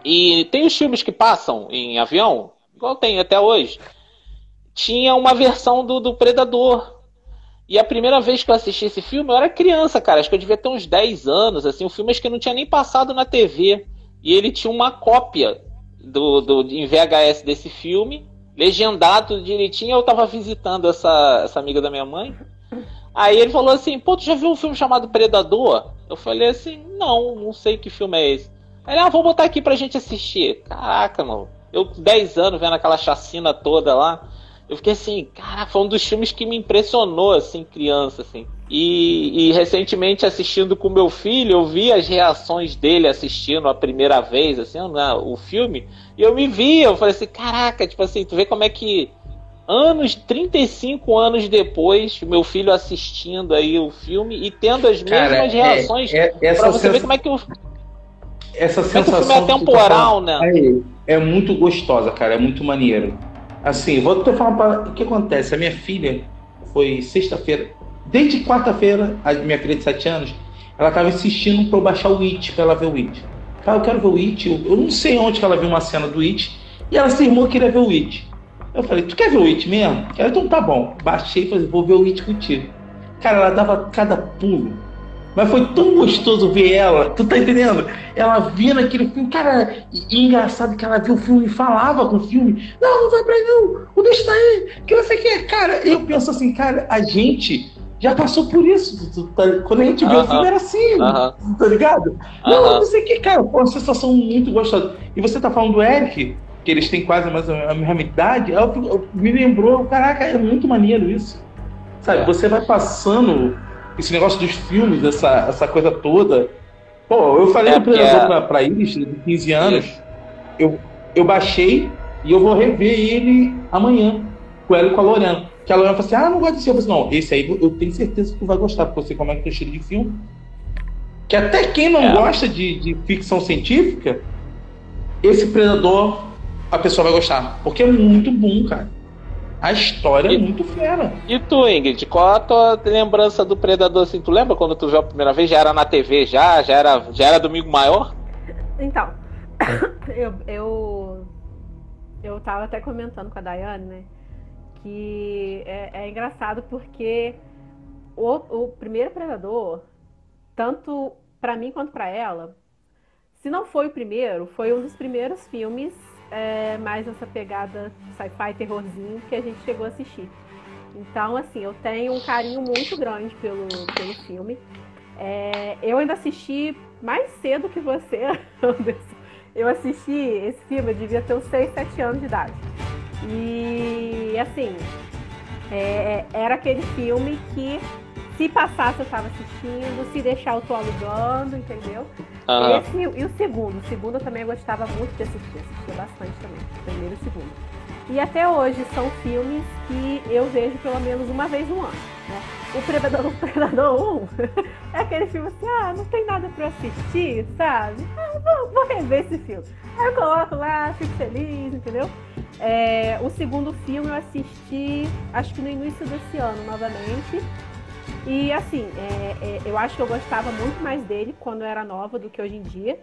[0.04, 3.78] E tem os filmes que passam em avião, igual tem até hoje.
[4.74, 6.92] Tinha uma versão do, do Predador.
[7.66, 10.20] E a primeira vez que eu assisti esse filme, eu era criança, cara.
[10.20, 11.64] Acho que eu devia ter uns 10 anos.
[11.64, 13.86] Assim, o filme acho que não tinha nem passado na TV.
[14.22, 15.62] E ele tinha uma cópia
[15.98, 18.26] do, do, em VHS desse filme,
[18.56, 19.96] legendado direitinho.
[19.96, 22.36] Eu tava visitando essa, essa amiga da minha mãe.
[23.14, 25.92] Aí ele falou assim: Pô, tu já viu um filme chamado Predador?
[26.10, 28.53] Eu falei assim: Não, não sei que filme é esse.
[28.86, 30.62] Aí, ah, vou botar aqui pra gente assistir.
[30.68, 31.48] Caraca, mano.
[31.72, 34.28] Eu, 10 anos, vendo aquela chacina toda lá.
[34.68, 38.46] Eu fiquei assim, cara, foi um dos filmes que me impressionou, assim, criança, assim.
[38.70, 44.20] E, e recentemente assistindo com meu filho, eu vi as reações dele assistindo a primeira
[44.20, 48.34] vez, assim, o filme, e eu me vi, eu falei assim, caraca, tipo assim, tu
[48.34, 49.10] vê como é que
[49.68, 56.12] anos, 35 anos depois, meu filho assistindo aí o filme e tendo as mesmas reações,
[56.12, 57.38] é, é, pra você ver como é que o,
[58.56, 60.38] essa é o sensação filme é tá temporal, falando né?
[60.42, 63.16] aí é muito gostosa, cara, é muito maneiro.
[63.62, 64.90] Assim, vou te falar pra...
[64.90, 65.54] o que acontece.
[65.54, 66.22] A minha filha
[66.72, 67.70] foi sexta-feira,
[68.06, 70.34] desde quarta-feira, a minha filha de 7 anos,
[70.78, 73.24] ela tava insistindo pra eu baixar o It, pra ela ver o It.
[73.64, 75.80] Cara, eu quero ver o It, eu, eu não sei onde que ela viu uma
[75.80, 76.58] cena do It,
[76.90, 78.28] e ela se que queria ver o It.
[78.74, 80.06] Eu falei, tu quer ver o It mesmo?
[80.18, 80.96] Ela, então tá bom.
[81.02, 82.68] Baixei e falei, vou ver o It contigo.
[83.20, 84.72] Cara, ela dava cada pulo.
[85.36, 87.86] Mas foi tão gostoso ver ela, tu tá entendendo?
[88.14, 92.08] Ela via naquele filme, cara, e, e engraçado que ela viu o filme e falava
[92.08, 92.72] com o filme.
[92.80, 95.46] Não, não vai pra aí não, o deixa aí, que você quer.
[95.46, 99.10] Cara, eu penso assim, cara, a gente já passou por isso.
[99.12, 101.34] tu tá- quando a gente viu o filme era assim, Aham.
[101.58, 102.16] tá ligado?
[102.46, 102.74] Não, Aham.
[102.76, 104.94] não sei o que, cara, foi uma sensação muito gostosa.
[105.16, 108.60] E você tá falando do Eric, que eles têm quase mais a mesma idade, eu,
[108.60, 111.42] eu- me lembrou, caraca, é muito maneiro isso.
[112.02, 112.24] Sabe, É.
[112.24, 113.56] você vai passando
[113.98, 116.48] esse negócio dos filmes, essa, essa coisa toda.
[117.08, 120.02] Pô, eu falei É, do Predador porque- pra, pra Iris, de 15 anos, Isso.
[120.58, 120.78] eu,
[121.14, 121.90] eu baixei
[122.24, 124.24] e eu vou rever ele amanhã,
[124.66, 125.44] com ela e com a Lorena.
[125.66, 126.68] Que a Lorena falou assim: ah, não gosto desse.
[126.68, 129.14] Eu falei assim, não, esse aí eu tenho certeza que tu vai gostar, porque você
[129.14, 130.12] como é que tem estilo de filme.
[131.28, 132.12] Que até quem não É.
[132.12, 134.20] gosta de, de ficção científica,
[135.22, 136.22] esse Predador
[136.70, 137.60] a pessoa vai gostar.
[137.62, 138.88] Porque é muito bom, cara.
[139.64, 141.10] A história é E- muito fera.
[141.26, 144.20] E tu, Ingrid, qual a tua lembrança do Predador assim?
[144.20, 145.48] Tu lembra quando tu viu a primeira vez?
[145.48, 146.60] Já era na TV já?
[146.60, 148.14] Já era, já era domingo maior?
[148.78, 149.14] Então,
[150.14, 151.26] eu, eu,
[152.22, 154.04] eu tava até comentando com a Daiane, né?
[154.82, 157.34] Que é, é engraçado porque
[158.14, 159.80] o, o primeiro Predador,
[160.54, 161.10] tanto
[161.40, 162.54] para mim quanto para ela,
[163.36, 165.94] se não foi o primeiro, foi um dos primeiros filmes
[166.30, 170.28] é, mais essa pegada sci-fi terrorzinho que a gente chegou a assistir.
[170.94, 174.56] Então, assim, eu tenho um carinho muito grande pelo, pelo filme.
[175.18, 178.22] É, eu ainda assisti mais cedo que você,
[178.62, 179.14] Anderson.
[179.54, 182.52] Eu assisti esse filme, eu devia ter uns 6, 7 anos de idade.
[183.28, 184.76] E, assim,
[185.70, 187.80] é, era aquele filme que
[188.36, 192.06] se passasse eu estava assistindo, se deixar eu tô alugando, entendeu?
[192.48, 192.78] Uhum.
[192.78, 196.58] Esse, e o segundo, o segundo eu também gostava muito de assistir, assistia bastante também,
[196.84, 197.74] primeiro e segundo.
[198.10, 202.14] E até hoje são filmes que eu vejo pelo menos uma vez no ano.
[202.28, 202.42] Né?
[202.74, 204.28] O Predador, o Predador 1
[204.92, 208.06] é aquele filme assim, ah, não tem nada pra assistir, sabe?
[208.18, 209.64] Ah, vou, vou rever esse filme.
[209.96, 212.10] Aí eu coloco lá, fico feliz, entendeu?
[212.60, 217.42] É, o segundo filme eu assisti, acho que no início desse ano novamente.
[218.26, 221.84] E assim, é, é, eu acho que eu gostava muito mais dele quando eu era
[221.84, 222.98] nova do que hoje em dia.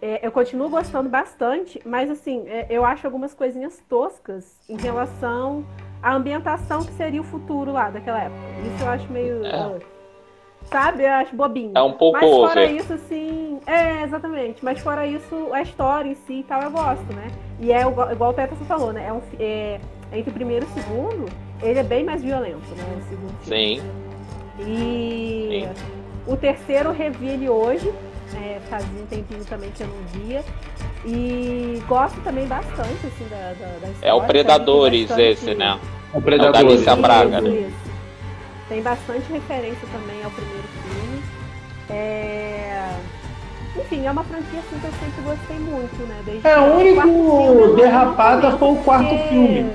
[0.00, 5.64] É, eu continuo gostando bastante, mas assim, é, eu acho algumas coisinhas toscas em relação
[6.02, 8.40] à ambientação que seria o futuro lá daquela época.
[8.74, 9.44] Isso eu acho meio.
[9.46, 9.78] É.
[10.66, 11.04] Sabe?
[11.04, 11.72] Eu acho bobinho.
[11.74, 12.18] É um pouco.
[12.18, 12.76] Mas fora over.
[12.76, 13.60] isso, assim.
[13.66, 14.64] É, exatamente.
[14.64, 17.28] Mas fora isso, a história em si e tal, eu gosto, né?
[17.60, 19.06] E é igual, igual o Peterson falou, né?
[19.08, 19.80] É um, é,
[20.12, 21.26] entre o primeiro e o segundo,
[21.62, 22.84] ele é bem mais violento, né?
[22.98, 23.82] O segundo filme.
[24.60, 25.68] E Sim.
[26.26, 27.92] o terceiro eu revi ele hoje.
[28.34, 30.44] É, fazia um tempinho também que eu não via.
[31.04, 34.08] E gosto também bastante assim, da, da, da história.
[34.08, 35.78] É o Predadores esse, né?
[36.12, 36.86] O Predadores.
[36.86, 37.70] É Braga, né?
[38.68, 41.22] Tem bastante referência também ao primeiro filme.
[41.90, 42.90] É...
[43.76, 46.22] Enfim, é uma franquia assim, que eu sempre gostei muito, né?
[46.24, 49.70] Desde é, o único derrapada foi o quarto filme.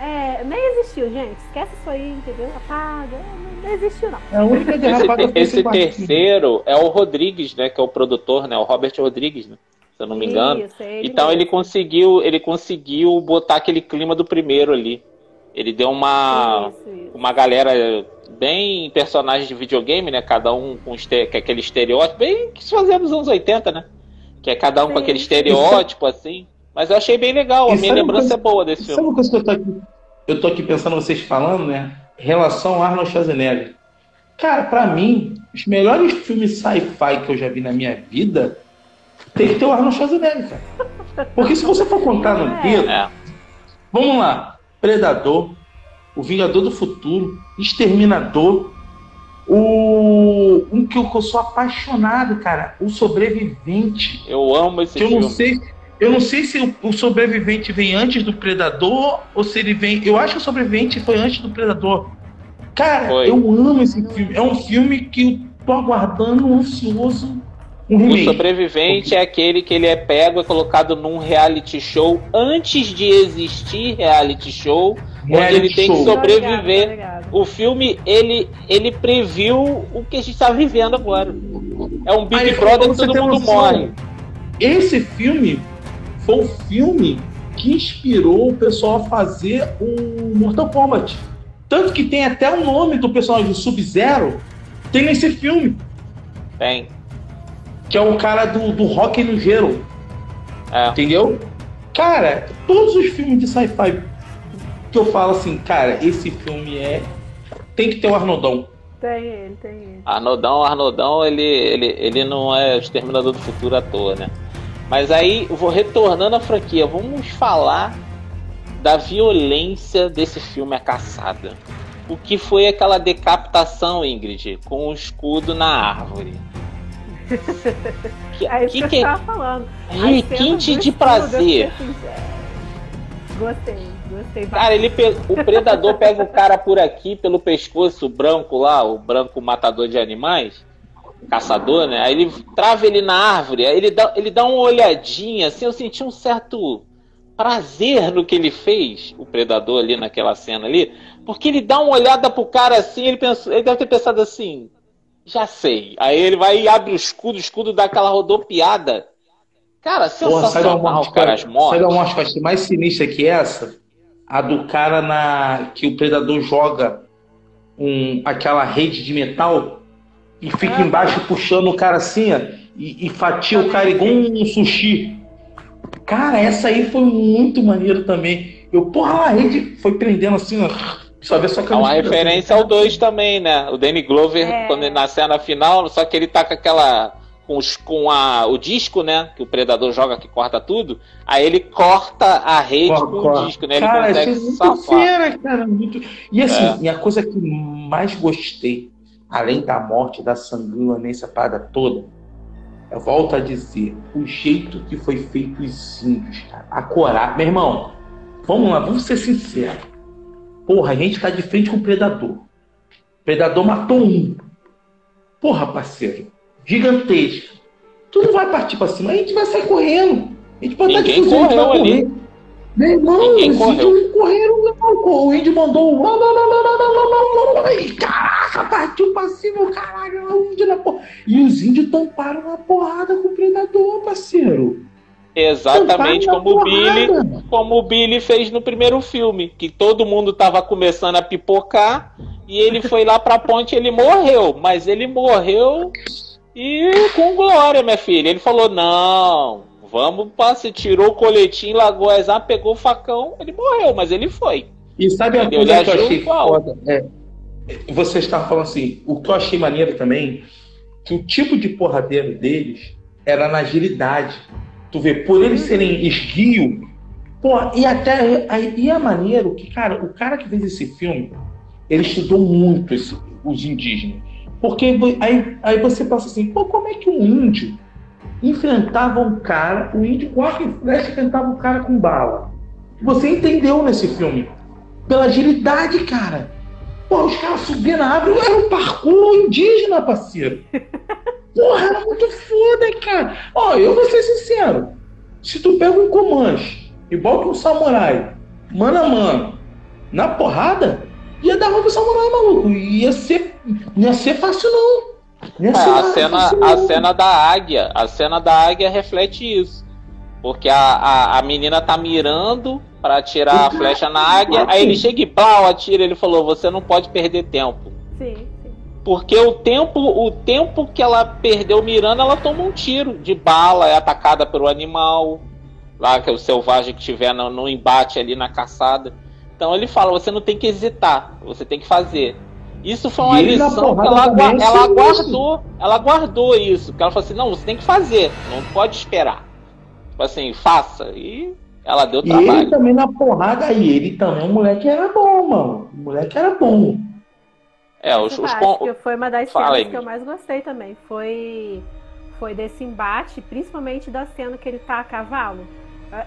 [0.00, 1.38] É, nem existiu, gente.
[1.46, 2.50] Esquece isso aí, entendeu?
[2.56, 3.18] Apaga.
[3.62, 4.18] Não existiu, não.
[4.32, 7.68] É a única esse, esse terceiro é o Rodrigues, né?
[7.68, 8.56] Que é o produtor, né?
[8.56, 9.56] O Robert Rodrigues, né?
[9.96, 10.64] Se eu não me engano.
[10.64, 11.42] Isso, é ele então mesmo.
[11.42, 15.02] ele conseguiu, ele conseguiu botar aquele clima do primeiro ali.
[15.52, 17.10] Ele deu uma isso, isso.
[17.14, 18.06] uma galera
[18.38, 20.22] bem personagem de videogame, né?
[20.22, 23.84] Cada um com este, com aquele estereótipo, bem que se fazia nos anos 80, né?
[24.40, 24.92] Que é cada um Sim.
[24.92, 26.46] com aquele estereótipo assim.
[26.78, 28.94] Mas eu achei bem legal, a minha lembrança coisa, é boa desse filme.
[28.94, 29.76] Sabe uma coisa que eu tô aqui,
[30.28, 31.90] eu tô aqui pensando vocês falando, né?
[32.16, 33.74] Relação ao Arnold Schwarzenegger.
[34.36, 38.58] Cara, para mim, os melhores filmes sci-fi que eu já vi na minha vida
[39.34, 41.28] tem que ter o Arnold Schwarzenegger, cara.
[41.34, 42.62] Porque se você for contar no é.
[42.62, 43.10] dedo, é.
[43.92, 45.50] vamos lá, Predador,
[46.14, 48.72] O Vingador do Futuro, Exterminador,
[49.48, 54.22] o um que eu, sou apaixonado, cara, O Sobrevivente.
[54.28, 55.16] Eu amo esse que filme.
[55.16, 55.58] Eu não sei
[56.00, 60.00] eu não sei se o, sobrevivente vem antes do predador ou se ele vem.
[60.04, 62.10] Eu acho que o sobrevivente foi antes do predador.
[62.74, 63.28] Cara, foi.
[63.28, 64.34] eu amo esse filme.
[64.34, 67.36] É um filme que eu tô aguardando ansioso.
[67.90, 72.88] Um o sobrevivente é aquele que ele é pego e colocado num reality show antes
[72.88, 74.94] de existir reality show,
[75.24, 75.96] reality onde ele tem show.
[75.96, 76.58] que sobreviver.
[76.60, 77.28] Obrigado, obrigado.
[77.32, 81.34] O filme ele ele previu o que a gente está vivendo agora.
[82.06, 83.90] É um Big Aí, Brother que todo mundo morre.
[84.60, 85.58] Esse filme
[86.28, 87.18] foi o filme
[87.56, 91.18] que inspirou o pessoal a fazer o Mortal Kombat.
[91.66, 94.38] Tanto que tem até o nome do personagem Sub-Zero,
[94.92, 95.74] tem nesse filme.
[96.58, 96.88] Tem.
[97.88, 99.82] Que é o cara do, do Rock no Gelo.
[100.70, 100.88] É.
[100.88, 101.38] Entendeu?
[101.94, 104.02] Cara, todos os filmes de sci-fi
[104.92, 107.02] que eu falo assim, cara, esse filme é.
[107.74, 108.68] Tem que ter o Arnoldão.
[109.00, 110.02] Tem ele, tem ele.
[110.04, 114.28] Arnoldão, Arnoldão, ele, ele, ele não é o exterminador do futuro à toa, né?
[114.88, 117.94] Mas aí, vou retornando à franquia, vamos falar
[118.82, 121.52] da violência desse filme A Caçada.
[122.08, 126.32] O que foi aquela decapitação, Ingrid, com o escudo na árvore?
[128.38, 129.68] que, é isso que, que, falando.
[129.90, 131.70] Requinte de prazer.
[133.38, 134.46] Gostei, gostei.
[134.46, 134.90] Cara, ele
[135.28, 139.98] o predador pega o cara por aqui, pelo pescoço branco lá, o branco matador de
[139.98, 140.66] animais
[141.28, 142.00] caçador, né?
[142.00, 145.72] Aí ele trava ele na árvore, aí ele dá, ele dá uma olhadinha, assim, eu
[145.72, 146.84] senti um certo
[147.36, 150.92] prazer no que ele fez, o predador ali naquela cena ali,
[151.24, 154.70] porque ele dá uma olhada pro cara assim, ele pensou, ele deve ter pensado assim,
[155.24, 155.94] já sei.
[155.98, 159.06] Aí ele vai e abre o escudo, o escudo dá aquela rodopiada.
[159.80, 161.80] Cara, sensacional, Porra, sai cara, as mortes.
[161.80, 163.78] Sai da morte, mais sinistra que essa,
[164.26, 167.02] a do cara na que o predador joga
[167.78, 169.77] um, aquela rede de metal
[170.40, 172.38] e fica embaixo puxando o cara assim, ó,
[172.76, 175.16] e, e fatia o cara igual um sushi.
[176.06, 178.58] Cara, essa aí foi muito maneiro também.
[178.72, 180.68] Eu, porra, a rede foi prendendo assim, ó.
[181.20, 182.62] Só ver só É uma referência assim.
[182.62, 183.68] ao 2 também, né?
[183.70, 184.66] O Danny Glover, é.
[184.66, 187.18] quando ele, na cena final, só que ele tá com aquela
[187.48, 189.30] com, os, com a, o disco, né?
[189.34, 191.00] Que o predador joga que corta tudo.
[191.26, 193.76] Aí ele corta a rede Corta, com o disco, né?
[193.78, 194.98] Ele cara, consegue é muito safar.
[195.00, 195.66] fera, cara.
[195.66, 196.00] Muito...
[196.30, 196.78] E assim, É.
[196.82, 198.90] e a coisa que mais gostei,
[199.28, 202.04] além da morte, da sanguinolência, parada toda,
[202.90, 206.66] eu volto a dizer, o jeito que foi feito os índios, cara.
[206.70, 207.36] A coragem.
[207.36, 207.92] Meu irmão,
[208.44, 209.86] vamos lá, vamos ser sinceros.
[210.66, 212.30] Porra, a gente tá de frente com o predador.
[212.30, 214.36] O predador matou um.
[215.40, 216.26] Porra, parceiro.
[216.64, 217.58] Gigantesco.
[218.10, 220.30] Tu não vai partir pra cima, a gente vai sair correndo.
[220.60, 222.02] A gente pode estar de fuzil, a gente vai correu ali.
[222.04, 222.18] correr.
[222.76, 223.96] Meu irmão, Ninguém correu.
[223.98, 224.47] índios correram, não.
[224.80, 226.02] O índio mandou um.
[227.96, 231.00] Caraca, partiu pra cima, caralho, o índio na porra.
[231.26, 234.86] E os índios tamparam uma porrada com o predador, parceiro.
[235.34, 237.08] Exatamente como o, Billy,
[237.48, 242.16] como o Billy fez no primeiro filme, que todo mundo tava começando a pipocar
[242.48, 245.92] e ele foi lá pra ponte ele morreu, mas ele morreu
[246.56, 248.30] e com glória, minha filha.
[248.30, 253.52] Ele falou: não, vamos para se tirou o coletinho, largou armas, pegou o facão, ele
[253.52, 254.66] morreu, mas ele foi".
[254.98, 255.60] E sabe a Entendeu?
[255.60, 256.78] coisa Ele que eu achei foda?
[256.86, 257.04] É,
[257.92, 260.44] você está falando assim, o que eu achei maneiro também,
[261.04, 264.36] que o tipo de porradeiro deles era na agilidade.
[264.90, 266.88] Tu vê, por eles serem esguio,
[267.42, 271.30] pô, e até e é maneiro que, cara, o cara que fez esse filme,
[271.90, 274.22] ele estudou muito esse- os indígenas.
[274.60, 274.86] Porque
[275.20, 277.78] aí, aí você pensa assim, pô, como é que um índio
[278.42, 282.50] enfrentava um cara, o índio com arco e flecha enfrentava um cara com bala?
[283.02, 284.48] Você entendeu nesse filme?
[285.06, 286.50] Pela agilidade, cara.
[287.08, 290.62] Pô, os caras subindo na árvore, era um parkour indígena, parceiro.
[291.54, 293.36] Porra, era muito foda, cara.
[293.54, 294.88] Ó, eu vou ser sincero.
[295.42, 298.34] Se tu pega um Comanche e bota um samurai,
[298.70, 299.58] mano a mano,
[300.12, 301.02] na porrada,
[301.42, 302.70] ia dar pro samurai, maluco.
[302.70, 303.54] Ia ser,
[303.96, 305.17] não ia ser fácil, não.
[305.60, 309.86] Ia É, a cena, a cena da águia, a cena da águia reflete isso.
[310.42, 314.96] Porque a, a, a menina tá mirando pra atirar a flecha na águia, aí ele
[314.96, 317.92] chega e plau, atira, ele falou, você não pode perder tempo.
[318.18, 318.70] Sim, sim.
[319.04, 323.88] Porque o tempo, o tempo que ela perdeu mirando, ela toma um tiro de bala,
[323.88, 325.40] é atacada pelo animal,
[325.98, 329.12] lá que é o selvagem que tiver no, no embate ali na caçada.
[329.56, 332.36] Então ele fala, você não tem que hesitar, você tem que fazer.
[332.82, 336.92] Isso foi uma E ele lição que ela, também gua- ela guardou, ela guardou isso,
[336.92, 339.44] porque ela falou assim, não, você tem que fazer, não pode esperar.
[340.10, 341.10] Tipo assim, faça.
[341.14, 341.54] E
[341.84, 342.70] ela deu E ele trabalho.
[342.70, 345.90] também na porrada, e ele também, o moleque era bom, mano.
[345.92, 346.96] O moleque era bom.
[348.00, 350.60] É, os, Eu os que foi uma das Fala cenas aí, que eu mais gostei
[350.60, 350.96] também.
[351.08, 351.82] Foi,
[352.38, 355.66] foi desse embate, principalmente da cena que ele tá a cavalo.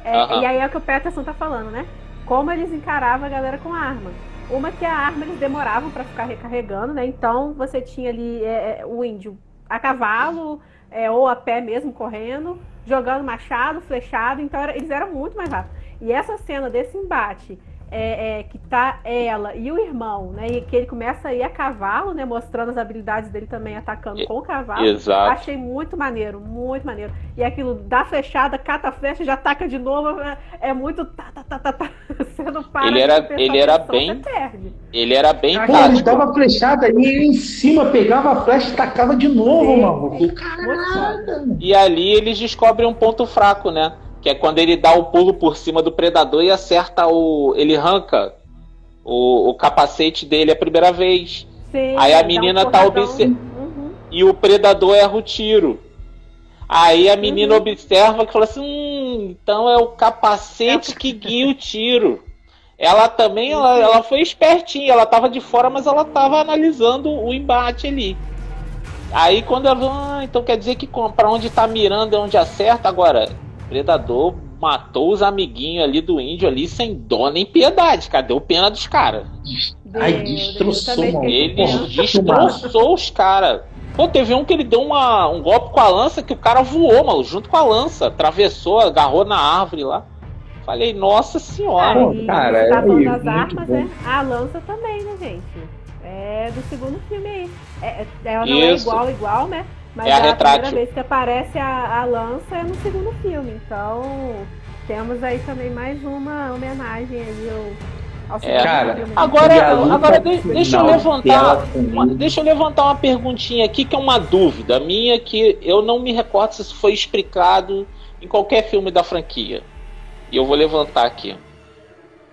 [0.04, 0.42] É- Aham.
[0.42, 1.86] E aí é o que o Peterson tá falando, né?
[2.26, 4.12] Como eles encaravam a galera com arma.
[4.52, 7.06] Uma que a arma eles demoravam pra ficar recarregando, né?
[7.06, 9.38] Então você tinha ali é, é, o índio
[9.70, 14.42] a cavalo é, ou a pé mesmo correndo, jogando machado, flechado.
[14.42, 15.78] Então era- eles eram muito mais rápidos.
[16.02, 17.58] E essa cena desse embate
[17.92, 20.48] é, é, que tá ela e o irmão, né?
[20.48, 22.24] E que ele começa a ir a cavalo, né?
[22.24, 24.86] Mostrando as habilidades dele também atacando com o cavalo.
[24.86, 25.32] Exato.
[25.34, 27.12] Achei muito maneiro, muito maneiro.
[27.36, 30.22] E aquilo dá flechada, cata a flecha, já ataca de novo.
[30.22, 31.90] É, é muito tá, tá, tá, tá, tá.
[32.18, 34.22] Você não para Ele era- ele era bem-.
[34.94, 36.04] Ele era bem Pô, Pô, ele tático.
[36.04, 40.34] dava flechada e ele em cima pegava a flecha e tacava de novo, maluco.
[40.34, 41.46] Caraca.
[41.60, 43.94] E ali eles descobrem um ponto fraco, né?
[44.22, 47.54] Que é quando ele dá o pulo por cima do predador e acerta o.
[47.58, 48.34] Ele arranca
[49.04, 51.48] o, o capacete dele a primeira vez.
[51.72, 53.04] Sim, Aí a dá um menina tá porradão.
[53.04, 53.92] obse- Uhum.
[54.12, 55.80] E o predador erra o tiro.
[56.70, 57.62] Aí a menina Uhum.
[57.62, 62.24] observa que fala assim: hum, então é o capacete que guia o tiro.
[62.78, 67.34] Ela também, ela, ela foi espertinha, ela tava de fora, mas ela tava analisando o
[67.34, 68.18] embate ali.
[69.12, 72.88] Aí quando ela ah, então quer dizer que pra onde tá mirando é onde acerta.
[72.90, 73.30] Agora,
[73.72, 78.22] predador matou os amiguinhos ali do índio ali sem dó nem piedade, cara.
[78.22, 79.26] Deu pena dos caras.
[79.96, 81.26] Ai, destroçou, mano.
[81.26, 81.56] Ele
[81.88, 83.62] destroçou os caras.
[83.96, 86.62] Pô, teve um que ele deu uma, um golpe com a lança que o cara
[86.62, 88.08] voou, mano, junto com a lança.
[88.08, 90.06] Atravessou, agarrou na árvore lá.
[90.66, 92.14] Falei, nossa senhora.
[92.14, 93.74] E cara, tá é falando das muito armas, bom.
[93.74, 93.90] né?
[94.06, 95.68] A lança também, né, gente?
[96.04, 97.50] É do segundo filme aí.
[97.82, 98.88] É, é- ela não é Isso.
[98.88, 99.66] igual, igual, né?
[99.96, 103.60] Mas É a a, primeira vez que aparece a, a lança é no segundo filme.
[103.66, 104.46] Então,
[104.88, 107.50] temos aí também mais uma homenagem aí
[108.30, 109.14] ao, ao segundo Cara, filme.
[109.16, 114.00] Agora, agora de- deixa eu levantar, uma, deixa eu levantar uma perguntinha aqui que é
[114.00, 117.86] uma dúvida minha que eu não me recordo se isso foi explicado
[118.22, 119.62] em qualquer filme da franquia.
[120.32, 121.36] E eu vou levantar aqui.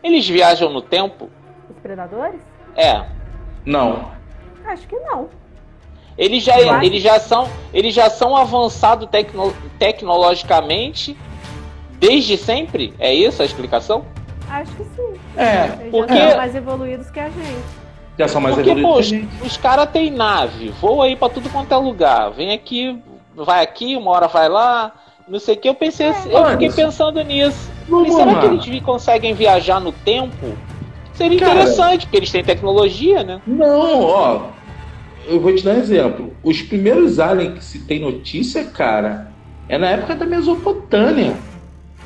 [0.03, 1.29] Eles viajam no tempo?
[1.69, 2.41] Os predadores?
[2.77, 3.05] É.
[3.67, 4.13] Não.
[4.65, 5.29] Acho que não.
[6.19, 11.17] Eles já, eles já são, eles já são avançados tecno- tecnologicamente
[12.01, 12.93] desde sempre?
[12.99, 14.05] É isso a explicação?
[14.51, 15.15] Acho que sim.
[15.37, 17.59] É, Eles porque- já são mais evoluídos que a gente.
[18.19, 19.47] já são mais Porque, evoluídos pô, que a gente.
[19.47, 22.31] os caras têm nave, voa aí pra tudo quanto é lugar.
[22.33, 22.99] Vem aqui,
[23.37, 24.93] vai aqui, uma hora vai lá,
[25.29, 25.69] não sei o que.
[25.69, 27.71] Eu pensei, assim- eu fiquei pensando nisso.
[27.87, 28.41] E Vamos será lá.
[28.59, 30.57] que eles conseguem viajar no tempo?
[31.15, 33.41] Seria Cara- interessante, porque eles têm tecnologia, né?
[33.47, 34.41] Não, ó.
[35.29, 36.33] Eu vou te dar um exemplo.
[36.43, 39.31] Os primeiros aliens que se tem notícia, cara,
[39.69, 41.35] é na época da Mesopotâmia.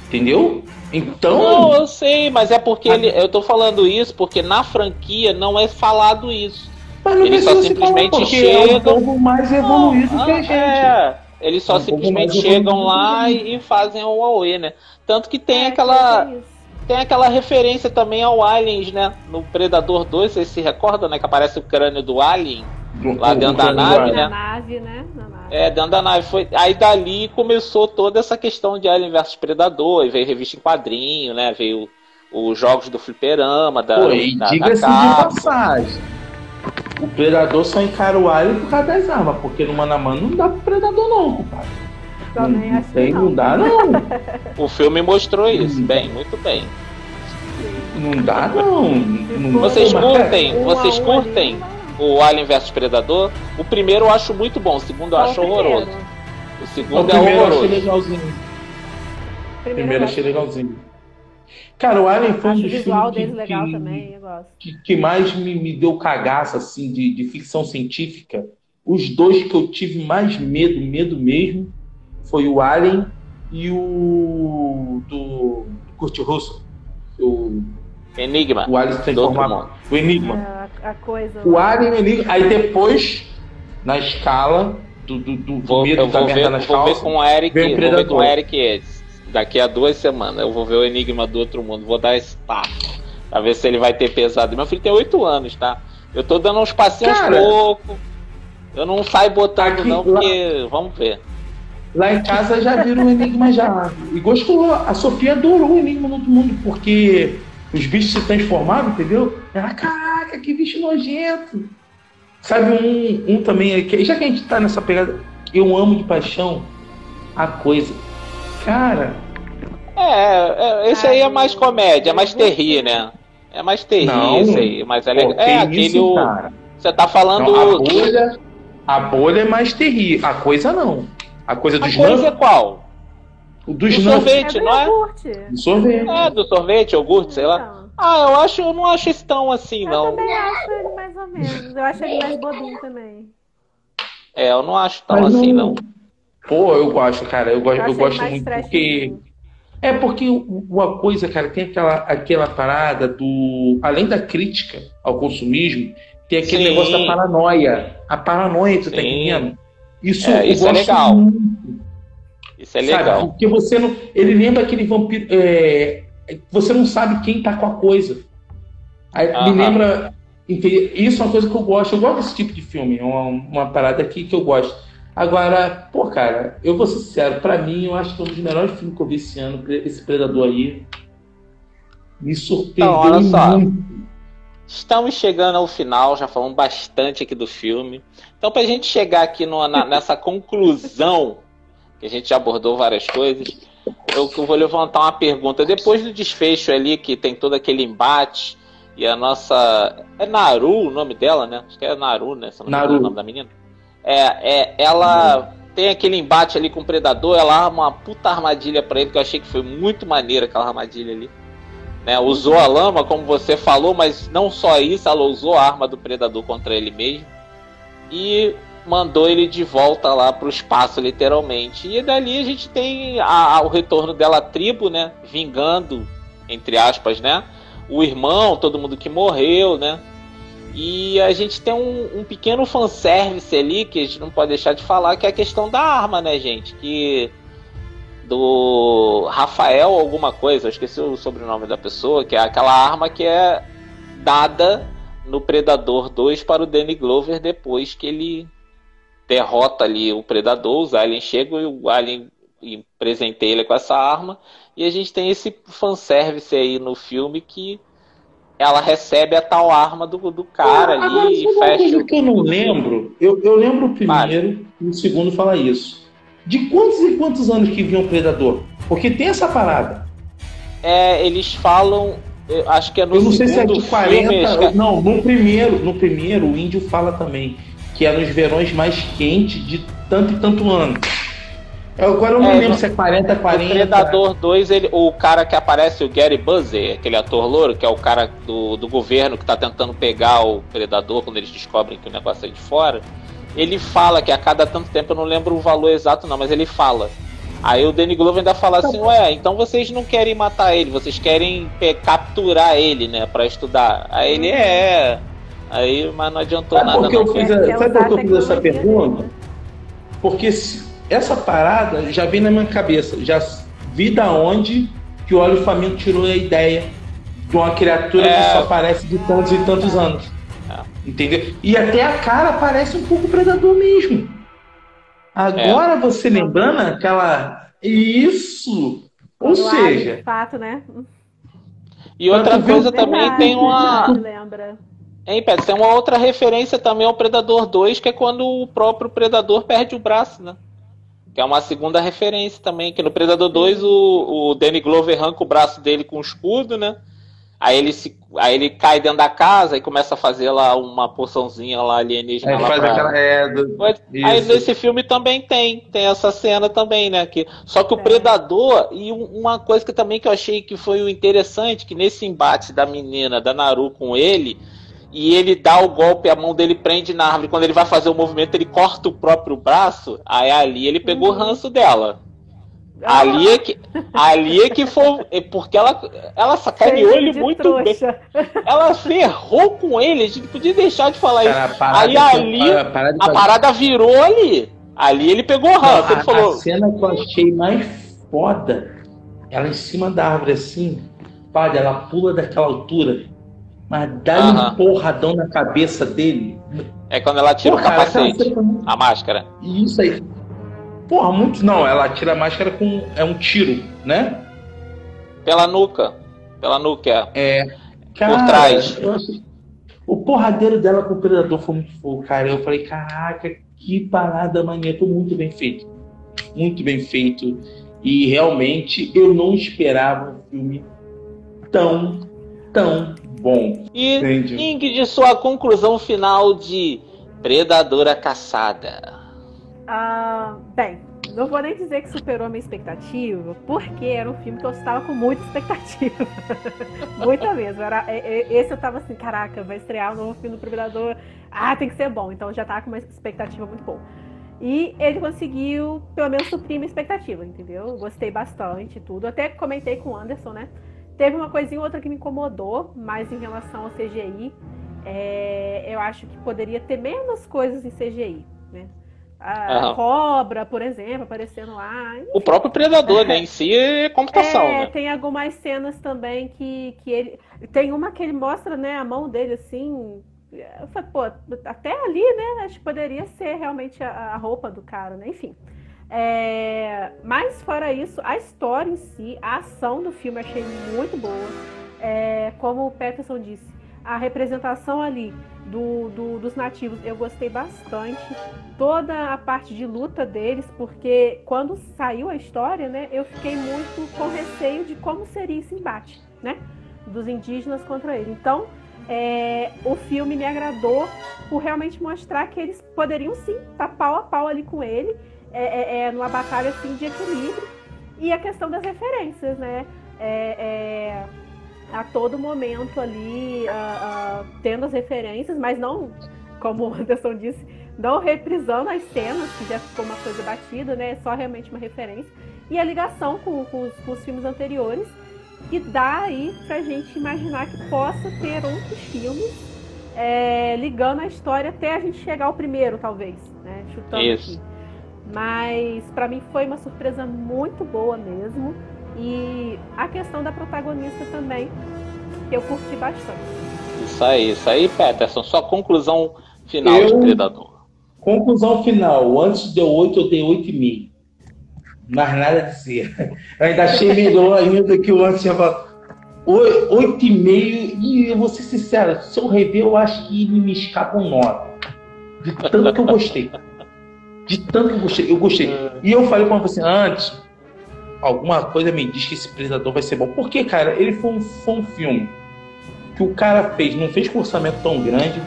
[0.09, 0.63] Entendeu?
[0.93, 1.39] Então.
[1.39, 5.59] Não, eu sei, mas é porque ele, eu tô falando isso porque na franquia não
[5.59, 6.71] é falado isso.
[7.03, 10.43] mas não eles só simplesmente porque É um chegam- povo mais evoluído Não, que a
[10.43, 10.53] gente.
[10.53, 11.17] é.
[11.41, 14.75] Eles só É um simplesmente chegam lá a e, e fazem o Huawei, né?
[15.07, 16.27] Tanto que tem É, aquela.
[16.27, 16.39] que é.
[16.87, 19.13] Tem aquela referência também ao Aliens, né?
[19.31, 21.19] No Predador 2, vocês se recordam, né?
[21.19, 22.65] Que aparece o crânio do Alien.
[23.19, 24.23] Lá dentro da nave, né?
[24.23, 25.07] Na nave, né?
[25.15, 25.55] Na nave.
[25.55, 26.27] É, dentro da nave.
[26.27, 26.49] Foi...
[26.53, 30.05] Aí dali começou toda essa questão de Alien versus Predador.
[30.05, 31.53] E veio revista em quadrinho, né?
[31.53, 31.89] Veio
[32.33, 36.03] os jogos do fliperama, da, Pô, e da, da diga-se de passagem.
[37.01, 40.29] O predador só encara o alien por causa das armas, porque no mano a mano
[40.29, 41.69] não dá pro predador, não, compadre.
[42.33, 43.23] Também não, tem, não.
[43.25, 43.67] não dá, não.
[44.57, 45.81] O filme mostrou isso.
[45.81, 45.87] Hum.
[45.87, 46.65] Bem, muito bem.
[47.97, 48.89] Não dá, não.
[48.95, 50.63] não Vocês curtem?
[50.65, 51.59] Vocês curtem?
[52.03, 53.31] O Alien vs Predador.
[53.57, 55.69] O primeiro eu acho muito bom, o segundo eu o acho primeiro.
[55.69, 55.91] horroroso.
[56.61, 57.75] O O segundo é primeiro eu achei horroroso.
[57.75, 58.21] legalzinho.
[59.61, 60.79] O primeiro eu achei legalzinho.
[61.79, 64.19] Cara, o Alien foi um o dos visual filmes que, legal que- também,
[64.59, 68.45] que, que mais me, me deu cagaço, assim, de, de ficção científica.
[68.85, 71.73] Os dois que eu tive mais medo, medo mesmo,
[72.25, 73.07] foi o Alien
[73.53, 76.61] e o do Kurt Russell.
[77.21, 77.63] O,
[78.17, 78.67] Enigma.
[78.69, 79.63] o Alien se do outro transformava.
[79.67, 79.73] mundo.
[79.91, 80.37] O Enigma.
[80.37, 81.41] É, a, coisa.
[81.45, 82.33] O Alien, o Enigma.
[82.33, 83.25] Aí depois,
[83.85, 84.77] na escala
[85.07, 87.17] do, do, do- do Vou, medo eu da vou merda ver, nas vou ver com
[87.17, 87.55] o Eric.
[87.55, 89.03] vem o Vou ver com o Eric esse.
[89.29, 91.85] Daqui a duas semanas eu vou ver o Enigma do Outro Mundo.
[91.87, 92.69] Vou dar esse papo.
[93.31, 94.55] Pra ver se ele vai ter pesado.
[94.57, 95.79] Meu filho tem oito anos, tá?
[96.15, 97.97] Eu tô dando uns passinhos Cara, pouco.
[98.75, 100.67] Eu não saio botando, aqui, não, lá- porque.
[100.71, 101.19] Vamos ver.
[101.95, 103.91] Lá em casa já viram o Enigma já.
[104.13, 104.73] E gostou.
[104.75, 107.39] A Sofia adorou o Enigma no outro mundo, porque
[107.73, 109.39] os bichos se transformavam, entendeu?
[109.55, 109.73] Ela,
[110.33, 111.69] caraca, que bicho nojento.
[112.41, 115.21] Sabe um, um também, que- já que a gente tá nessa pegada,
[115.55, 116.63] eu amo de paixão
[117.37, 117.95] a coisa.
[118.65, 119.15] Cara,
[119.97, 123.11] É, é, esse aí é mais comédia, é mais terri, né?
[123.53, 124.41] É mais terri Não.
[124.41, 125.35] esse aí, mas é legal.
[125.35, 125.87] pô, É que aquele.
[125.87, 126.15] isso.
[126.79, 127.53] Você tá falando.
[127.53, 128.39] Não, a bolha,
[128.87, 130.27] a bolha é mais terrível.
[130.29, 131.07] A coisa não.
[131.47, 132.89] A coisa a dos coisa é qual?
[133.67, 134.57] O dos do sorvete.
[134.57, 134.85] É do não é?
[134.87, 135.33] iogurte.
[135.51, 136.09] Do sorvete.
[136.11, 137.82] É, do sorvete, iogurte, sei lá.
[137.97, 140.11] Ah, eu acho, eu não acho esse tão assim, Eu não.
[140.17, 141.77] também acho ele mais ou menos.
[141.77, 143.31] Eu acho ele mais bobinho também.
[144.35, 145.75] É, eu não acho tão Mas assim, não.
[146.49, 147.53] Pô, eu gosto, cara.
[147.53, 149.13] Eu, gosto, Eu eu gosto muito porque.
[149.81, 153.79] É porque o- o- a coisa, cara, tem aquela, aquela parada do.
[153.83, 155.95] Além da crítica ao consumismo,
[156.29, 156.71] tem aquele Sim.
[156.71, 157.97] negócio da paranoia.
[158.09, 159.09] A paranoia, tu tá Sim.
[159.27, 159.59] entendendo?
[160.03, 161.15] Isso, É, eu isso é gosto legal.
[161.17, 161.83] muito,
[162.59, 162.97] Isso é sabe?
[162.97, 163.29] legal.
[163.29, 163.95] Porque você não.
[164.15, 165.27] Ele lembra aquele vampiro.
[165.31, 166.05] é,
[166.51, 168.23] você não sabe quem tá com a coisa.
[169.13, 170.15] Aí, me lembra.
[170.49, 171.95] Isso é uma coisa que eu gosto.
[171.95, 172.99] Eu gosto desse tipo de filme.
[172.99, 174.75] É uma, uma parada aqui que eu gosto.
[175.15, 178.39] Agora, pô, cara, eu vou ser sincero, pra mim, eu acho que é um dos
[178.39, 180.87] melhores filmes que eu vi esse ano, esse Predador aí.
[182.21, 183.59] Me surpreendeu Então, olha só.
[183.59, 183.93] muito.
[184.67, 188.03] Estamos chegando ao final, já falamos bastante aqui do filme.
[188.39, 191.39] Então, pra gente chegar aqui numa- na- nessa conclusão,
[192.01, 193.49] que a gente já abordou várias coisas,
[194.15, 195.65] eu, vou levantar uma pergunta.
[195.65, 198.59] Depois do desfecho ali, que tem todo aquele embate,
[198.97, 200.05] e a nossa.
[200.19, 201.65] É Naru o nome dela, né?
[201.67, 202.51] Acho que é Naru, né?
[202.51, 202.95] Se não Naru.
[202.95, 203.49] o nome da menina.
[204.05, 208.83] É, é, ela tem aquele embate ali com o Predador, ela arma uma puta armadilha
[208.83, 211.31] pra ele, que eu achei que foi muito maneira aquela armadilha ali.
[212.05, 215.87] Né, usou a lama, como você falou, mas não só isso, ela usou a arma
[215.87, 217.25] do predador contra ele mesmo
[218.13, 218.55] e
[218.87, 221.89] mandou ele de volta lá pro espaço, literalmente.
[221.89, 225.13] E dali a gente tem a- a- o retorno dela à tribo, né?
[225.25, 226.07] Vingando,
[226.49, 227.45] entre aspas, né?
[227.89, 230.01] O irmão, todo mundo que morreu, né?
[230.75, 234.73] E a gente tem um, um pequeno fanservice ali que a gente não pode deixar
[234.73, 236.75] de falar, que é a questão da arma, né, gente?
[236.77, 237.31] Que
[238.25, 243.25] do Rafael alguma coisa, eu esqueci o sobrenome da pessoa, que é aquela arma que
[243.25, 243.63] é
[244.19, 244.89] dada
[245.27, 248.49] no Predador 2 para o Danny Glover depois que ele
[249.29, 252.29] derrota ali o Predador, os aliens chegam e o alien
[252.63, 254.39] e presenteia ele com essa arma,
[254.77, 257.81] e a gente tem esse fanservice aí no filme que
[258.59, 262.05] ela recebe a tal arma do, do cara agora, ali e uma fecha.
[262.05, 263.17] que eu não lembro.
[263.21, 266.03] Eu, eu lembro o primeiro e o segundo falar isso.
[266.47, 268.63] De quantos e quantos anos que vinha o Predador?
[268.89, 270.07] Porque tem essa parada.
[270.83, 272.17] É, eles falam.
[272.49, 274.29] eu acho que é no eu não sei se é de 40.
[274.29, 274.65] filme.
[274.65, 277.57] é- Não, no primeiro, no primeiro o índio fala também.
[277.95, 280.99] Que é nos verões mais quentes de tanto e tanto ano.
[281.97, 283.65] Eu, agora eu não É, lembro se é 40, 40.
[283.65, 287.85] O Predador 2, ele, o cara que aparece, o Gary Buzzer, aquele ator louro, que
[287.85, 291.99] é o cara do, do governo que tá tentando pegar o Predador quando eles descobrem
[291.99, 293.03] que o negócio é de fora,
[293.55, 296.51] ele fala que a cada tanto tempo, eu não lembro o valor exato não, mas
[296.51, 297.11] ele fala.
[297.63, 301.19] Aí o Danny Glover ainda fala assim, ué, então vocês não querem matar ele, vocês
[301.19, 301.71] querem
[302.03, 304.07] capturar ele, né, pra estudar.
[304.11, 305.21] Aí ele é...
[305.73, 307.33] Aí, mas não adiantou Sabe nada por que eu não.
[307.33, 309.25] fiz, a- sabe por que eu fiz essa pergunta?
[310.21, 313.17] Porque se- essa parada já vem na minha cabeça.
[313.25, 313.41] Já
[313.95, 314.91] vi da onde
[315.27, 316.85] que o Olho Faminto tirou a ideia
[317.49, 318.37] de uma criatura É.
[318.43, 320.31] que só aparece de tantos e tantos anos.
[320.71, 320.81] É.
[321.09, 321.55] Entendeu?
[321.63, 324.29] E até a cara parece um pouco predador mesmo.
[325.35, 327.71] Agora você lembrando aquela.
[327.83, 329.11] Isso!
[329.41, 330.83] Ou Quando abre, seja, De fato, né?
[332.19, 334.07] E outra coisa também Verdade, tem uma...
[334.13, 334.77] Lembra?
[335.27, 339.09] Hein, Pet, tem uma outra referência também ao Predador 2, que é quando o próprio
[339.09, 340.57] Predador perde o braço, né?
[341.35, 345.43] Que é uma segunda referência também, que no Predador 2 o, o Danny Glover arranca
[345.43, 346.97] o braço dele com o escudo, né?
[347.59, 351.09] Aí ele, se, aí ele cai dentro da casa e começa a fazer lá uma
[351.09, 353.17] poçãozinha lá alienígena é, lá faz pra- aquela.
[353.17, 354.49] É, do- Mas Aí Isso.
[354.49, 357.25] nesse filme também tem, tem essa cena também, né?
[357.25, 358.03] Que, só que o É.
[358.03, 361.95] Predador, e um- uma coisa que também que eu achei que foi o interessante, que
[361.95, 364.59] nesse embate da menina, da Naru com ele,
[365.13, 368.09] e ele dá o golpe, a mão dele prende na árvore, quando ele vai fazer
[368.09, 371.39] o movimento, ele corta o próprio braço, aí ali ele pegou o Uhum.
[371.39, 372.21] ranço dela.
[373.05, 373.77] Ali é que,
[374.15, 376.01] ali é que foi, é porque ela,
[376.37, 378.17] ela sacaneou ele de muito trouxa.
[378.33, 378.47] bem.
[378.65, 381.53] Ela ferrou com ele, a gente podia deixar de falar isso.
[381.53, 384.71] Cara, a parada Aí ali, a parada que A parada virou ali.
[384.95, 386.09] Ali ele pegou o Não, ranço.
[386.09, 386.53] a, Ele falou.
[386.53, 387.87] a cena que eu achei mais
[388.31, 388.95] foda,
[389.51, 391.03] ela em cima da árvore assim,
[391.53, 393.25] padre, ela pula daquela altura,
[393.93, 394.71] mas dá Aham.
[394.71, 396.59] um porradão na cabeça dele.
[397.11, 398.55] É quando ela tira Pô, o capacete,
[398.87, 399.45] a máscara.
[399.61, 400.23] Isso aí.
[401.07, 401.63] Porra, muito.
[401.63, 403.03] Não, ela tira a máscara com.
[403.15, 404.47] É um tiro, né?
[405.45, 406.15] Pela nuca.
[406.59, 407.29] Pela nuca.
[407.35, 407.59] é.
[407.59, 407.77] É.
[408.19, 408.99] Cara, trás.
[408.99, 409.43] eu achei-
[410.07, 412.49] O porradeiro dela com o predador foi muito fogo, cara.
[412.49, 414.65] Eu falei, caraca, que parada.
[414.65, 415.87] Foi muito bem feito.
[416.57, 417.59] Muito bem feito.
[418.03, 420.83] E realmente eu não esperava um filme
[421.71, 422.21] tão,
[422.73, 423.85] tão bom.
[423.93, 424.57] E Entende?
[424.57, 427.01] Ing de sua conclusão final de
[427.43, 429.21] Predadora Caçada.
[429.87, 431.01] Ah, bem,
[431.35, 434.71] não vou nem dizer que superou a minha expectativa, porque era um filme que eu
[434.71, 436.27] estava com muita expectativa.
[437.19, 437.83] muita mesmo.
[437.83, 441.17] Era, esse eu tava assim, caraca, vai estrear um novo filme do Predador.
[441.51, 442.31] Ah, tem que ser bom.
[442.31, 444.01] Então eu já tava com uma expectativa muito boa.
[444.61, 447.89] E ele conseguiu, pelo menos, suprir minha expectativa, entendeu?
[447.89, 449.27] Eu Gostei bastante e tudo.
[449.27, 450.69] Até comentei com o Anderson, né?
[451.23, 454.53] Teve uma coisinha ou outra que me incomodou, mas em relação ao CGI,
[455.07, 458.89] é, eu acho que poderia ter menos coisas em CGI, né?
[459.39, 459.95] A Aham.
[459.95, 462.17] cobra, por exemplo, aparecendo lá.
[462.35, 463.39] O próprio Predador, né?
[463.39, 464.87] Em si é computação, É, né?
[464.87, 467.39] tem algumas cenas também que, que ele.
[467.71, 470.21] Tem uma que ele mostra, né, a mão dele assim.
[470.53, 471.23] Eu falei, pô,
[471.65, 472.65] até ali, né?
[472.65, 475.29] Acho que poderia ser realmente a, a roupa do cara, né?
[475.29, 475.55] Enfim.
[476.15, 480.63] É, mas fora isso, a história em si, a ação do filme achei
[480.95, 481.49] muito boa.
[481.99, 483.65] É, como o Peterson disse,
[484.05, 485.33] a representação ali
[485.67, 488.21] do, do- dos nativos eu gostei bastante.
[488.77, 494.15] Toda a parte de luta deles, porque quando saiu a história, né, eu fiquei muito
[494.19, 496.59] com receio de como seria esse embate, né?
[497.07, 498.33] Dos indígenas contra ele.
[498.33, 498.67] Então,
[499.09, 501.09] é, o filme me agradou
[501.49, 505.17] por realmente mostrar que eles poderiam sim estar pau a pau ali com ele,
[505.53, 507.69] é, é, é, numa batalha assim de equilíbrio.
[508.19, 509.87] E a questão das referências, né?
[510.19, 511.27] É, é,
[511.93, 513.67] a todo momento ali
[514.63, 516.11] tendo as referências, mas não,
[516.61, 517.67] como o Anderson disse,
[517.99, 521.11] não reprisando as cenas, que já ficou uma coisa batida, né?
[521.11, 522.31] É só realmente uma referência.
[522.71, 525.07] E a ligação com, com os, com os filmes anteriores,
[525.69, 529.73] que dá aí pra gente imaginar que possa ter outros filmes
[530.17, 533.85] é, ligando a história até a gente chegar ao primeiro, talvez, né?
[533.95, 534.53] Chutando Isso.
[534.53, 534.72] aqui.
[535.33, 538.75] Mas pra mim foi uma surpresa muito boa mesmo.
[539.19, 541.69] E a questão da protagonista também,
[542.49, 543.39] que eu curti bastante.
[544.05, 545.43] Isso aí, isso aí, Peterson.
[545.43, 546.35] Sua conclusão
[546.67, 547.73] final Eu- de Predador.
[548.21, 549.41] Conclusão final.
[549.41, 551.11] Antes deu 8, eu dei 8,5.
[552.09, 553.15] Mais nada a dizer.
[553.59, 555.91] Eu ainda achei melhor ainda que o antes tinha falado.
[556.47, 557.97] oito e meio.
[558.01, 561.71] E eu vou ser sincero, se eu rever, eu acho que me escapa um nove.
[562.45, 563.51] De tanto que eu gostei.
[564.47, 565.31] De tanto que eu gostei.
[565.31, 565.71] Eu gostei.
[566.03, 567.33] E eu falei com você antes,
[568.21, 570.29] alguma coisa me diz que esse Predador vai ser bom.
[570.29, 572.29] Porque, cara, ele foi um, foi um filme
[573.17, 575.41] que o cara fez, não fez com orçamento tão grande,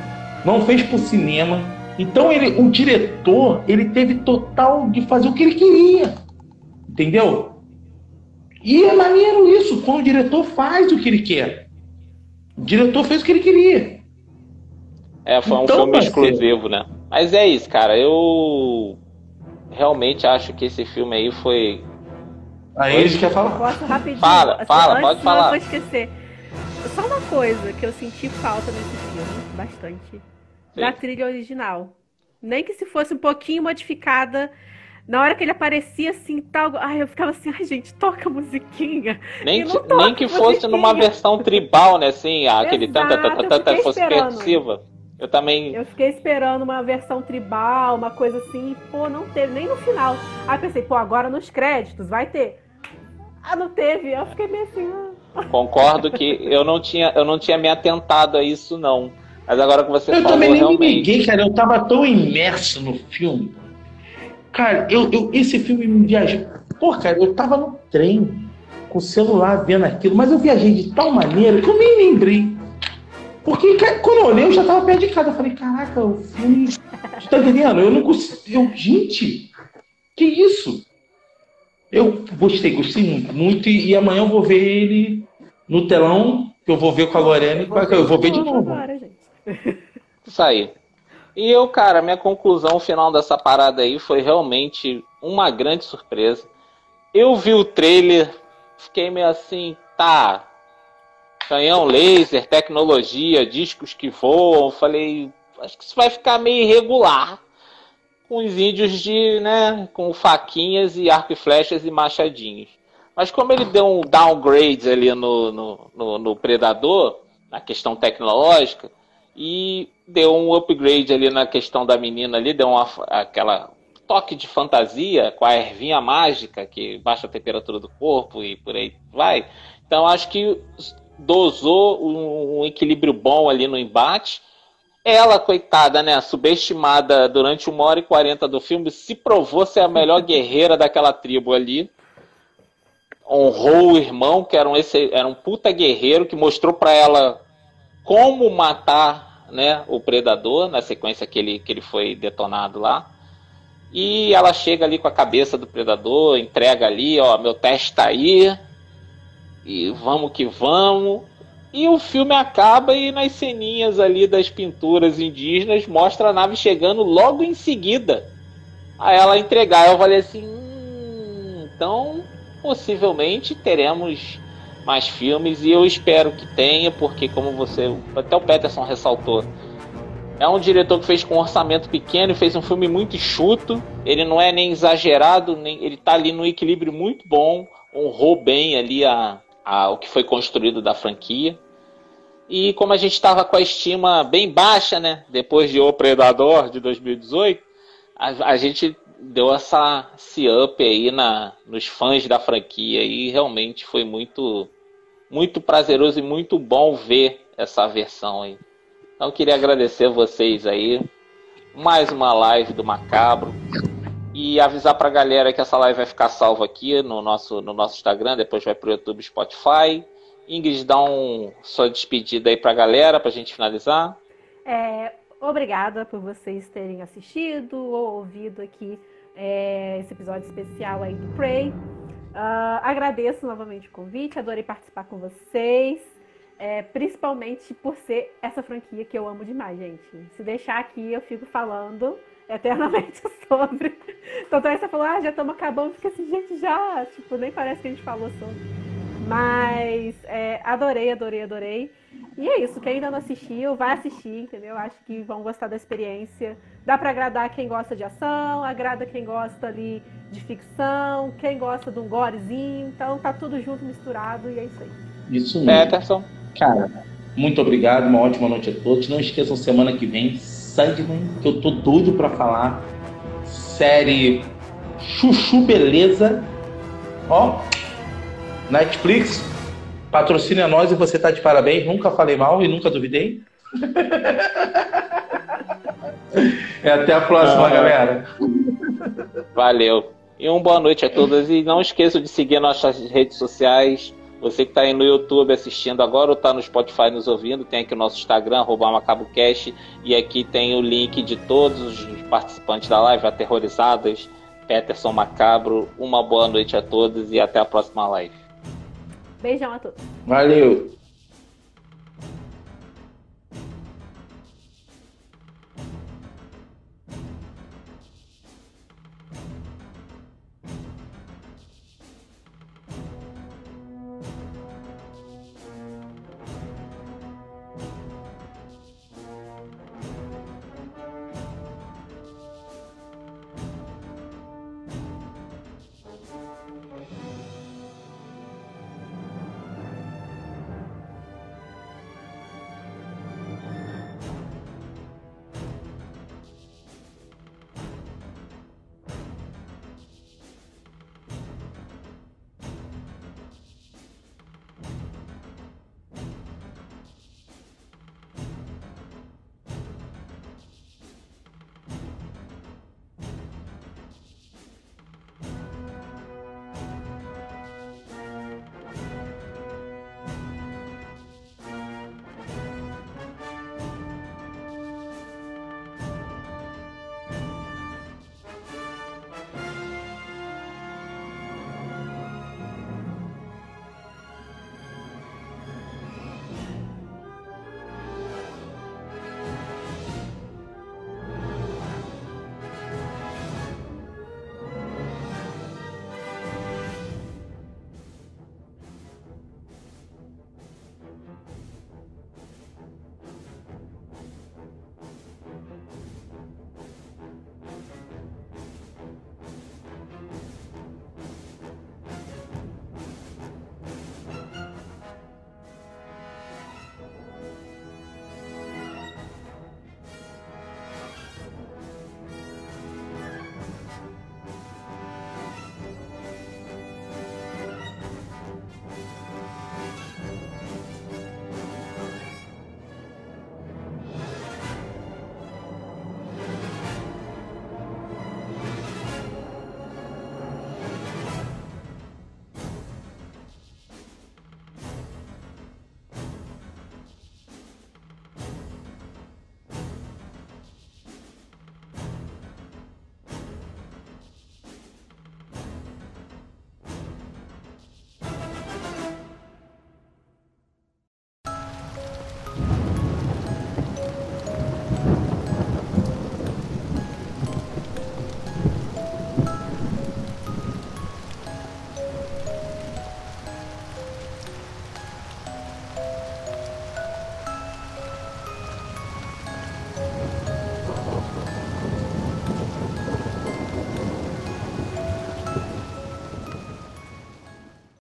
[0.43, 1.61] não fez pro cinema.
[1.97, 6.15] Então ele, o diretor, ele teve total de fazer o que ele queria.
[6.89, 7.55] Entendeu?
[8.63, 11.67] E é maneiro isso, quando o diretor faz o que ele quer.
[12.57, 13.99] O diretor fez o que ele queria.
[15.25, 16.85] É, foi um então, filme exclusivo, né?
[17.09, 17.97] Mas é isso, cara.
[17.97, 18.97] Eu
[19.71, 21.83] realmente acho que esse filme aí foi.
[22.77, 23.57] Aí ele quer falar.
[23.57, 24.19] Posso rapidinho?
[24.19, 25.41] Fala, assim, fala, pode falar.
[25.43, 26.09] Não vou esquecer.
[26.93, 30.21] Só uma coisa que eu senti falta nesse filme, bastante,
[30.73, 30.81] Sim.
[30.81, 31.97] da trilha original.
[32.41, 34.51] Nem que se fosse um pouquinho modificada.
[35.07, 39.19] Na hora que ele aparecia assim, tal, ai, eu ficava assim, ai gente, toca musiquinha.
[39.43, 42.07] Nem, que, nem que fosse numa versão tribal, né?
[42.07, 44.83] Assim, aquele tanta, tanta, tanta, fosse percussiva.
[45.17, 45.73] Eu também.
[45.73, 49.77] Eu fiquei esperando uma versão tribal, uma coisa assim, e, pô, não teve, nem no
[49.77, 50.15] final.
[50.47, 52.59] Aí pensei, pô, agora nos créditos vai ter.
[53.41, 54.11] Ah, não teve.
[54.11, 54.89] Eu fiquei meio assim.
[55.35, 55.43] Ah.
[55.45, 59.11] Concordo que eu não tinha, eu não tinha me atentado a isso, não.
[59.47, 60.79] Mas agora que você eu falou, também nem realmente...
[60.79, 61.41] me liguei, cara.
[61.43, 63.55] Eu tava tão imerso no filme.
[64.51, 66.45] Cara, eu, eu, esse filme me viajou.
[66.79, 68.49] Pô, cara, eu tava no trem
[68.89, 72.54] com o celular vendo aquilo, mas eu viajei de tal maneira que eu nem lembrei.
[73.45, 75.29] Porque quando eu olhei, eu já tava perto de casa.
[75.29, 76.67] Eu falei, caraca, o filme.
[76.67, 77.79] Tu tá entendendo?
[77.79, 78.41] Eu não consigo.
[78.47, 79.51] Eu, gente,
[80.15, 80.83] que isso?
[81.91, 85.23] Eu gostei, gostei muito, muito e, e, amanhã eu vou ver ele
[85.69, 88.71] no telão, que eu vou ver com a Lorena e eu vou ver de novo.
[90.25, 90.71] Isso aí.
[91.35, 96.47] E eu, cara, minha conclusão final dessa parada aí foi realmente uma grande surpresa.
[97.13, 98.33] Eu vi o trailer,
[98.77, 100.47] fiquei meio assim, tá,
[101.47, 104.71] canhão laser, tecnologia, discos que voam.
[104.71, 107.39] Falei, acho que isso vai ficar meio irregular.
[108.27, 112.69] Com os índios de, né, com faquinhas e arco e flechas e machadinhos.
[113.15, 117.19] Mas como ele deu um downgrade ali no, no, no, no Predador,
[117.51, 118.91] na questão tecnológica,
[119.35, 123.71] e deu um upgrade ali na questão da menina ali, deu uma, aquela
[124.07, 128.75] toque de fantasia com a ervinha mágica que baixa a temperatura do corpo e por
[128.75, 129.45] aí vai.
[129.85, 130.61] Então acho que
[131.17, 134.41] dosou um, um equilíbrio bom ali no embate.
[135.03, 139.87] Ela, coitada, né, subestimada durante uma hora e quarenta do filme, se provou ser a
[139.87, 141.89] melhor guerreira daquela tribo ali.
[143.27, 147.41] Honrou o irmão, que era um, esse, era um puta guerreiro, que mostrou para ela
[148.03, 153.11] como matar né, o predador, na sequência que ele, que ele foi detonado lá.
[153.91, 158.07] E ela chega ali com a cabeça do predador, entrega ali, ó, meu teste tá
[158.07, 158.57] aí,
[159.65, 161.23] e vamos que vamos.
[161.73, 167.03] E o filme acaba e nas ceninhas ali das pinturas indígenas mostra a nave chegando
[167.03, 168.29] logo em seguida
[168.97, 169.89] a ela entregar.
[169.89, 172.23] Eu falei assim, hum, então
[172.61, 174.39] possivelmente teremos
[174.85, 179.43] mais filmes e eu espero que tenha, porque como você, até o Peterson ressaltou,
[180.39, 183.81] é um diretor que fez com um orçamento pequeno e fez um filme muito enxuto.
[184.05, 188.77] Ele não é nem exagerado, nem ele está ali no equilíbrio muito bom, honrou bem
[188.77, 191.57] ali a, o que foi construído da franquia.
[192.47, 195.25] E como a gente estava com a estima bem baixa, né?
[195.29, 197.63] Depois de O Predador de 2018,
[198.15, 203.85] a, a gente deu essa esse up aí na, nos fãs da franquia e realmente
[203.85, 204.69] foi muito
[205.29, 208.57] muito prazeroso e muito bom ver essa versão aí.
[209.15, 211.01] Então queria agradecer vocês aí.
[211.73, 213.53] Mais uma live do Macabro.
[214.37, 217.95] E avisar pra galera que essa live vai ficar salva aqui no nosso, no nosso
[217.95, 220.03] Instagram, depois vai pro YouTube Spotify.
[220.45, 224.17] Ingrid, dá um sua despedida aí pra galera, pra gente finalizar.
[224.65, 228.99] É, obrigada por vocês terem assistido ou ouvido aqui
[229.37, 231.69] é, esse episódio especial aí do Prey.
[231.69, 236.01] Uh, agradeço novamente o convite, adorei participar com vocês.
[236.59, 240.03] É, principalmente por ser essa franquia que eu amo demais, gente.
[240.35, 242.17] Se deixar aqui, eu fico falando
[242.49, 243.97] eternamente sobre.
[244.41, 247.81] Então, aí você falou, ah, já estamos acabando, fica assim, gente, já, tipo, nem parece
[247.81, 248.55] que a gente falou sobre.
[249.27, 251.91] Mas é, adorei, adorei, adorei.
[252.37, 254.77] E é isso, quem ainda não assistiu, vai assistir, entendeu?
[254.77, 256.57] Acho que vão gostar da experiência.
[256.85, 261.91] Dá para agradar quem gosta de ação, agrada quem gosta ali de ficção, quem gosta
[261.91, 262.89] de um gorezinho.
[262.89, 264.91] Então tá tudo junto, misturado e é isso aí.
[265.31, 265.81] Isso mesmo.
[265.81, 266.23] Peterson.
[266.59, 266.91] Cara,
[267.35, 269.07] muito obrigado, uma ótima noite a todos.
[269.07, 270.37] Não esqueçam, semana que vem,
[270.75, 272.83] Sandman, que eu tô doido para falar.
[273.45, 274.43] Série
[274.99, 276.43] Chuchu Beleza.
[277.29, 277.61] Ó,
[278.69, 279.41] Netflix,
[280.11, 281.85] Patrocina nós e você tá de parabéns.
[281.85, 283.41] Nunca falei mal e nunca duvidei.
[286.83, 288.25] é até a próxima, ah, galera.
[289.55, 290.11] Valeu.
[290.37, 291.49] E uma boa noite a todas.
[291.49, 294.13] E não esqueçam de seguir nossas redes sociais.
[294.41, 297.81] Você que está aí no YouTube assistindo agora ou está no Spotify nos ouvindo, tem
[297.81, 299.73] aqui o nosso Instagram, MacaboCast,
[300.03, 304.29] e aqui tem o link de todos os participantes da live, aterrorizadas,
[304.67, 305.89] Peterson Macabro.
[305.97, 308.35] Uma boa noite a todos e até a próxima live.
[309.41, 310.03] Beijão a todos.
[310.25, 310.95] Valeu.